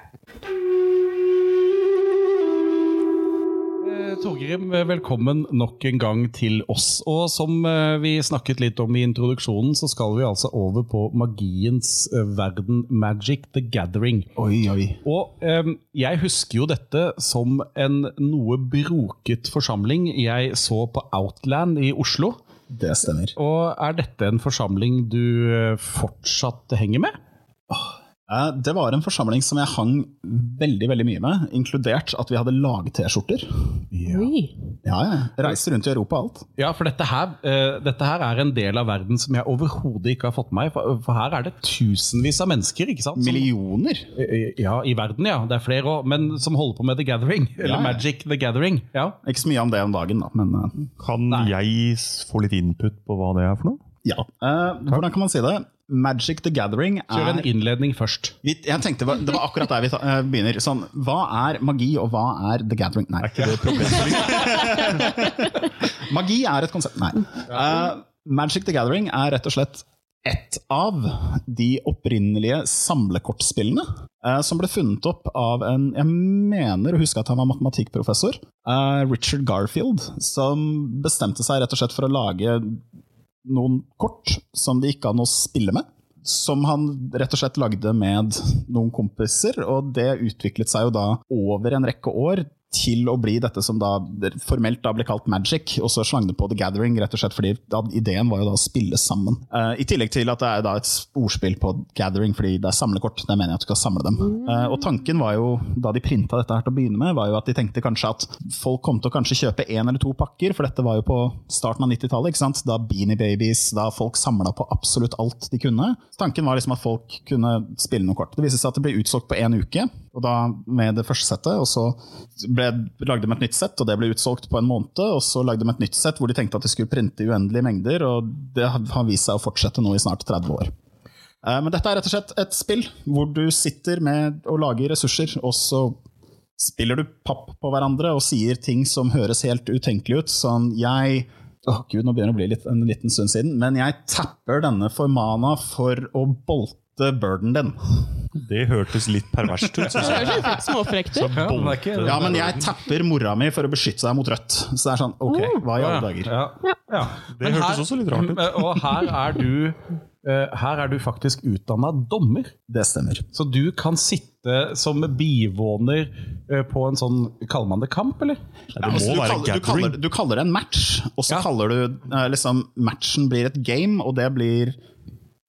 Torgrim, 4.22 4.68
velkommen 4.88 5.44
nok 5.54 5.84
en 5.88 5.98
gang 5.98 6.20
til 6.34 6.60
oss. 6.70 7.00
Og 7.10 7.26
som 7.32 7.64
eh, 7.66 7.96
vi 8.02 8.12
snakket 8.22 8.60
litt 8.62 8.80
om 8.82 8.94
i 8.94 9.02
introduksjonen, 9.06 9.74
så 9.78 9.88
skal 9.90 10.14
vi 10.18 10.26
altså 10.26 10.50
over 10.54 10.84
på 10.86 11.06
magiens 11.16 12.06
eh, 12.12 12.22
verden, 12.38 12.84
Magic 12.90 13.48
the 13.56 13.62
Gathering. 13.64 14.22
Oi, 14.40 14.60
oi. 14.70 14.86
Og 15.08 15.34
em, 15.42 15.74
jeg 15.96 16.20
husker 16.22 16.60
jo 16.60 16.68
dette 16.70 17.08
som 17.22 17.58
en 17.74 18.04
noe 18.20 18.60
broket 18.60 19.50
forsamling 19.52 20.06
jeg 20.12 20.54
så 20.60 20.84
på 20.94 21.06
Outland 21.16 21.80
i 21.82 21.90
Oslo. 21.90 22.34
Det 22.68 22.94
stemmer. 22.98 23.34
Og 23.40 23.74
er 23.74 23.98
dette 23.98 24.30
en 24.30 24.42
forsamling 24.42 25.04
du 25.12 25.24
eh, 25.50 25.74
fortsatt 25.80 26.76
henger 26.78 27.06
med? 27.08 27.22
Eh, 27.72 27.90
Det 28.64 28.72
var 28.72 28.94
en 28.96 29.02
forsamling 29.04 29.42
som 29.44 29.58
jeg 29.60 29.68
hang 29.74 29.90
veldig 30.60 30.86
veldig 30.88 31.04
mye 31.04 31.20
med, 31.20 31.42
inkludert 31.52 32.14
at 32.16 32.30
vi 32.32 32.38
hadde 32.40 32.54
lag-T-skjorter. 32.56 33.42
Ja. 33.92 34.22
Ja, 34.84 34.98
ja. 35.04 35.18
Reiste 35.44 35.72
rundt 35.74 35.86
i 35.86 35.92
Europa 35.92 36.16
og 36.16 36.24
alt. 36.30 36.40
Ja, 36.60 36.70
for 36.76 36.88
dette 36.88 37.04
her, 37.04 37.34
eh, 37.44 37.76
dette 37.84 38.08
her 38.08 38.24
er 38.24 38.40
en 38.40 38.54
del 38.56 38.80
av 38.80 38.88
verden 38.88 39.20
som 39.20 39.36
jeg 39.36 39.44
overhodet 39.44 40.14
ikke 40.14 40.30
har 40.30 40.36
fått 40.36 40.52
med 40.52 40.64
meg. 40.64 40.72
For, 40.72 40.96
for 41.04 41.18
her 41.18 41.36
er 41.36 41.46
det 41.50 41.54
tusenvis 41.64 42.40
av 42.40 42.48
mennesker, 42.52 42.94
ikke 42.94 43.04
sant? 43.04 43.20
Som, 43.20 43.28
Millioner. 43.28 44.00
Eh, 44.16 44.54
ja, 44.62 44.78
i 44.84 44.96
verden, 44.96 45.28
ja. 45.28 45.42
Det 45.50 45.58
er 45.58 45.64
flere 45.66 45.98
òg. 45.98 46.08
Men 46.08 46.38
som 46.40 46.56
holder 46.56 46.80
på 46.80 46.88
med 46.88 47.00
The 47.00 47.08
Gathering. 47.10 47.48
Eller 47.58 47.74
Ja, 47.76 47.80
ja. 47.80 47.84
Magic 47.90 48.24
The 48.24 48.40
Gathering. 48.40 48.80
Ja. 48.96 49.10
Ikke 49.28 49.44
så 49.44 49.52
mye 49.52 49.64
om 49.66 49.72
det 49.74 49.84
om 49.84 49.92
dagen, 49.92 50.24
da, 50.24 50.32
men 50.32 50.54
eh, 50.62 50.80
Kan 51.04 51.28
jeg 51.50 51.98
få 52.30 52.40
litt 52.44 52.56
input 52.56 53.02
på 53.04 53.20
hva 53.20 53.34
det 53.36 53.44
er 53.50 53.58
for 53.60 53.74
noe? 53.74 53.80
ja. 54.04 54.20
Eh, 54.20 54.82
hvordan 54.84 55.12
kan 55.12 55.22
man 55.24 55.30
si 55.32 55.40
det? 55.40 55.54
Magic 55.88 56.40
the 56.42 56.50
Gathering 56.50 56.98
er 57.02 57.04
Kjør 57.12 57.28
en 57.34 57.40
innledning 57.44 57.92
først. 57.96 58.32
vi, 58.42 58.54
Jeg 58.64 58.80
tenkte 58.80 59.04
Det 59.04 59.34
var 59.34 59.44
akkurat 59.48 59.68
der 59.68 59.82
vi 59.84 59.88
ta, 59.92 59.98
eh, 60.00 60.22
begynner. 60.24 60.56
Sånn, 60.64 60.84
hva 61.04 61.18
er 61.50 61.58
magi, 61.60 61.90
og 62.00 62.10
hva 62.14 62.54
er 62.54 62.64
the 62.66 62.76
gathering? 62.76 63.06
Nei. 63.12 63.20
Er 63.20 63.28
ikke 63.28 63.50
det 63.50 63.60
problemstilling? 63.60 64.14
Magi 66.16 66.44
er 66.48 66.66
et 66.66 66.72
konsept. 66.72 66.96
Nei. 67.00 67.12
Uh, 67.50 68.02
Magic 68.24 68.64
the 68.64 68.72
Gathering 68.72 69.10
er 69.12 69.34
rett 69.36 69.46
og 69.50 69.52
slett 69.58 69.84
ett 70.24 70.56
av 70.72 71.02
de 71.44 71.74
opprinnelige 71.84 72.62
samlekortspillene 72.70 73.82
eh, 74.24 74.38
som 74.40 74.56
ble 74.56 74.70
funnet 74.72 75.04
opp 75.10 75.28
av 75.36 75.60
en 75.68 75.90
Jeg 75.92 76.06
mener 76.08 76.96
å 76.96 77.00
huske 77.02 77.20
at 77.20 77.28
han 77.28 77.36
var 77.42 77.50
matematikkprofessor. 77.50 78.38
eh, 78.40 79.02
Richard 79.10 79.44
Garfield, 79.44 80.00
som 80.24 80.64
bestemte 81.04 81.44
seg 81.44 81.60
rett 81.60 81.76
og 81.76 81.82
slett 81.82 81.92
for 81.92 82.08
å 82.08 82.12
lage 82.14 82.56
noen 83.44 83.82
kort 84.00 84.36
som 84.56 84.80
det 84.80 84.94
gikk 84.94 85.10
an 85.10 85.22
å 85.22 85.28
spille 85.28 85.74
med. 85.74 85.88
Som 86.24 86.64
han 86.64 86.86
rett 87.12 87.34
og 87.36 87.40
slett 87.42 87.58
lagde 87.60 87.92
med 87.92 88.32
noen 88.72 88.88
kompiser, 88.94 89.58
og 89.60 89.92
det 89.96 90.14
utviklet 90.24 90.70
seg 90.72 90.86
jo 90.86 90.94
da 90.94 91.06
over 91.28 91.76
en 91.76 91.84
rekke 91.84 92.08
år 92.10 92.46
til 92.74 93.08
å 93.10 93.16
bli 93.20 93.36
dette 93.42 93.62
som 93.64 93.78
da 93.80 93.96
formelt 94.44 94.82
da 94.84 94.92
ble 94.96 95.06
kalt 95.06 95.28
Magic, 95.30 95.76
og 95.82 95.90
så 95.92 96.04
slang 96.06 96.28
det 96.28 96.36
på 96.38 96.48
The 96.50 96.58
Gathering, 96.58 96.96
rett 97.00 97.14
og 97.14 97.22
slett 97.22 97.36
fordi 97.36 97.54
da, 97.70 97.82
ideen 97.94 98.30
var 98.30 98.42
jo 98.42 98.48
da 98.50 98.56
å 98.56 98.60
spille 98.60 98.98
sammen. 99.00 99.38
Uh, 99.54 99.72
I 99.80 99.86
tillegg 99.88 100.12
til 100.14 100.30
at 100.32 100.42
det 100.42 100.50
er 100.50 100.64
da 100.66 100.76
et 100.80 100.90
ordspill 101.18 101.56
på 101.60 101.74
Gathering, 101.96 102.34
fordi 102.36 102.56
det 102.62 102.70
er 102.70 102.76
samlekort. 102.76 103.24
Det 103.24 103.36
mener 103.36 103.54
jeg 103.54 103.60
at 103.60 103.64
du 103.64 103.68
skal 103.68 103.80
samle 103.80 104.04
dem. 104.06 104.18
Uh, 104.48 104.66
og 104.72 104.78
tanken 104.84 105.22
var 105.22 105.36
jo, 105.38 105.54
da 105.76 105.94
de 105.94 106.02
printa 106.04 106.40
dette 106.40 106.58
her 106.58 106.66
til 106.66 106.74
å 106.74 106.78
begynne 106.78 107.00
med, 107.00 107.14
var 107.18 107.30
jo 107.30 107.38
at 107.38 107.48
de 107.48 107.56
tenkte 107.56 107.84
kanskje 107.84 108.12
at 108.14 108.28
folk 108.58 108.82
kom 108.84 109.00
til 109.00 109.12
å 109.12 109.14
kanskje 109.14 109.40
kjøpe 109.44 109.68
én 109.68 109.84
eller 109.84 110.00
to 110.02 110.14
pakker, 110.18 110.56
for 110.56 110.66
dette 110.66 110.84
var 110.84 111.00
jo 111.00 111.06
på 111.08 111.18
starten 111.52 111.86
av 111.86 111.92
90-tallet, 111.94 112.34
ikke 112.34 112.44
sant? 112.44 112.62
da 112.64 112.78
Beanie 112.80 113.18
Babies, 113.18 113.68
da 113.76 113.88
folk 113.94 114.18
samla 114.18 114.54
på 114.56 114.66
absolutt 114.74 115.16
alt 115.22 115.50
de 115.52 115.60
kunne. 115.60 115.94
Tanken 116.18 116.46
var 116.46 116.58
liksom 116.58 116.74
at 116.76 116.82
folk 116.82 117.20
kunne 117.28 117.56
spille 117.80 118.06
noen 118.06 118.18
kort. 118.18 118.34
Det 118.36 118.44
viste 118.44 118.60
seg 118.60 118.70
at 118.70 118.78
det 118.78 118.84
ble 118.86 118.96
utsolgt 119.00 119.28
på 119.30 119.38
én 119.38 119.56
uke, 119.58 119.86
og 120.14 120.22
da 120.22 120.34
med 120.66 120.94
det 120.98 121.06
første 121.06 121.26
settet, 121.26 121.58
og 121.58 121.66
så 121.68 121.88
ble, 122.46 122.63
lagde 123.04 123.26
de 123.26 123.32
et 123.34 123.44
nytt 123.46 123.56
sett, 123.56 123.80
og 123.80 123.88
det 123.88 123.96
ble 124.00 124.12
utsolgt 124.14 124.48
på 124.50 124.58
en 124.60 124.68
måned, 124.68 125.00
og 125.02 125.20
så 125.24 125.42
lagde 125.44 125.64
de 125.64 125.72
et 125.74 125.82
nytt 125.86 125.98
sett 125.98 126.20
hvor 126.20 126.30
de 126.30 126.36
tenkte 126.38 126.60
at 126.60 126.66
de 126.66 126.70
skulle 126.72 126.90
printe 126.92 127.24
i 127.24 127.28
uendelige 127.28 127.66
mengder, 127.66 128.04
og 128.06 128.30
det 128.56 128.68
har 128.70 129.06
vist 129.08 129.28
seg 129.28 129.38
å 129.38 129.42
fortsette 129.42 129.84
nå 129.84 129.94
i 129.96 130.02
snart 130.02 130.24
30 130.28 130.54
år. 130.54 130.72
Eh, 131.46 131.60
Men 131.60 131.70
dette 131.74 131.90
er 131.90 131.98
rett 132.00 132.08
og 132.08 132.14
slett 132.14 132.34
et 132.40 132.56
spill 132.56 132.84
hvor 133.04 133.28
du 133.34 133.46
sitter 133.54 134.00
med 134.04 134.44
og 134.48 134.60
lager 134.64 134.94
ressurser, 134.94 135.36
og 135.42 135.54
så 135.56 135.86
spiller 136.60 137.00
du 137.00 137.08
papp 137.26 137.50
på 137.60 137.70
hverandre 137.72 138.12
og 138.14 138.22
sier 138.22 138.56
ting 138.60 138.84
som 138.88 139.10
høres 139.10 139.42
helt 139.46 139.66
utenkelig 139.68 140.24
ut. 140.24 140.32
Sånn 140.32 140.70
jeg 140.78 141.26
Åh 141.64 141.78
gud, 141.88 142.04
nå 142.04 142.12
begynner 142.12 142.28
det 142.28 142.36
å 142.36 142.36
bli 142.36 142.46
litt, 142.50 142.64
en 142.68 142.82
liten 142.84 143.08
stund 143.08 143.30
siden, 143.32 143.54
men 143.56 143.78
jeg 143.78 143.94
tapper 144.12 144.58
denne 144.60 144.90
for 144.92 145.08
mana 145.08 145.54
for 145.56 145.96
å 146.12 146.26
bolte 146.44 146.76
burden 147.20 147.52
din. 147.56 147.72
Det 148.48 148.64
hørtes 148.70 149.06
litt 149.08 149.26
perverst 149.34 149.76
ut. 149.78 149.90
synes 149.92 150.08
jeg. 150.10 150.26
høres 150.26 150.64
småfrekt 150.66 151.16
ut. 151.18 151.36
Ja, 151.36 151.46
men 151.50 151.68
det 151.70 152.08
Ja, 152.08 152.16
men 152.22 152.34
jeg 152.38 152.60
tapper 152.64 153.04
mora 153.06 153.34
mi 153.38 153.50
for 153.54 153.66
å 153.66 153.70
beskytte 153.70 154.02
seg 154.06 154.16
mot 154.18 154.26
rødt. 154.28 154.50
Så 154.74 154.80
det 154.88 154.92
er 154.96 155.02
sånn, 155.04 155.14
ok, 155.22 155.38
hva 155.64 155.76
i 155.80 155.84
alle 155.86 156.00
dager? 156.02 156.32
Ja. 156.32 156.74
Ja. 156.94 157.04
Det 157.38 157.52
hørtes 157.54 157.84
også 157.84 157.98
litt 158.00 158.10
rart 158.12 158.30
ut. 158.32 158.42
Og 158.64 158.80
her 158.82 159.08
er 159.08 159.38
du, 159.38 159.72
eh, 160.26 160.46
her 160.64 160.82
er 160.84 160.88
du 160.92 160.98
faktisk 161.02 161.44
utdanna 161.46 161.92
dommer. 162.10 162.50
Det 162.70 162.84
stemmer. 162.86 163.22
Så 163.34 163.46
du 163.50 163.70
kan 163.72 163.96
sitte 164.00 164.32
som 164.76 165.00
bivåner 165.16 166.02
eh, 166.50 166.64
på 166.68 166.82
en 166.88 166.98
sånn 167.00 167.20
Kaller 167.48 167.70
man 167.70 167.80
det 167.80 167.88
kamp, 167.94 168.20
eller? 168.20 168.36
Det 168.68 168.82
Altså, 168.82 169.08
må 169.08 169.14
du, 169.14 169.20
være 169.22 169.30
kaller, 169.30 169.46
du, 169.54 169.64
kaller, 169.70 169.94
du 170.04 170.08
kaller 170.12 170.36
det 170.40 170.44
en 170.48 170.52
match, 170.52 170.82
og 171.14 171.24
så 171.24 171.38
Ja. 171.38 171.40
kaller 171.46 171.70
du 171.72 171.78
eh, 172.12 172.26
liksom 172.34 172.64
Matchen 172.76 173.30
blir 173.32 173.46
et 173.48 173.62
game, 173.64 174.02
og 174.04 174.16
det 174.18 174.28
blir 174.36 174.74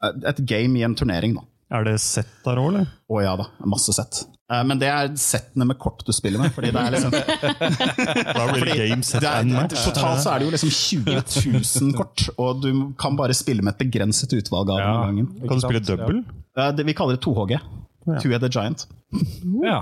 et 0.03 0.39
game 0.47 0.77
i 0.79 0.83
en 0.83 0.95
turnering, 0.95 1.35
da. 1.39 1.45
Er 1.75 1.83
det 1.87 1.95
sett 2.03 2.29
der 2.45 2.59
òg, 2.61 2.67
eller? 2.73 2.87
Å 3.09 3.21
ja 3.23 3.35
da, 3.39 3.47
masse 3.65 3.93
sett. 3.95 4.23
Eh, 4.53 4.61
Men 4.63 4.77
det 4.77 4.87
er 4.93 5.07
settene 5.17 5.65
med 5.65 5.79
kort 5.81 6.03
du 6.05 6.11
spiller 6.13 6.37
med. 6.43 6.53
Fordi 6.53 6.69
det 6.75 6.81
er 6.83 6.93
liksom 6.93 7.11
Da 8.37 8.45
blir 8.51 8.65
det 8.69 8.75
game 8.77 9.01
set 9.03 9.21
det 9.25 9.29
er, 9.31 9.39
and 9.41 9.55
match. 9.55 9.81
Totalt 9.87 10.21
så 10.21 10.35
er 10.35 10.39
det 10.43 10.45
jo 10.45 10.53
liksom 10.53 10.71
20 10.77 11.89
000 11.89 11.97
kort, 11.97 12.27
og 12.37 12.61
du 12.61 12.69
kan 13.01 13.17
bare 13.17 13.33
spille 13.37 13.65
med 13.65 13.73
et 13.73 13.81
begrenset 13.87 14.33
utvalg 14.37 14.69
av 14.75 14.79
Ja. 14.83 14.93
om 14.93 15.05
gangen. 15.09 15.31
Kan 15.47 15.57
du 15.57 15.65
spille 15.65 15.81
double? 15.87 16.23
Ja. 16.55 16.69
Vi 16.77 16.93
kaller 16.93 17.17
det 17.17 17.25
2HG. 17.25 17.57
Two-headed 18.21 18.53
giant. 18.53 18.85
Ja. 19.65 19.79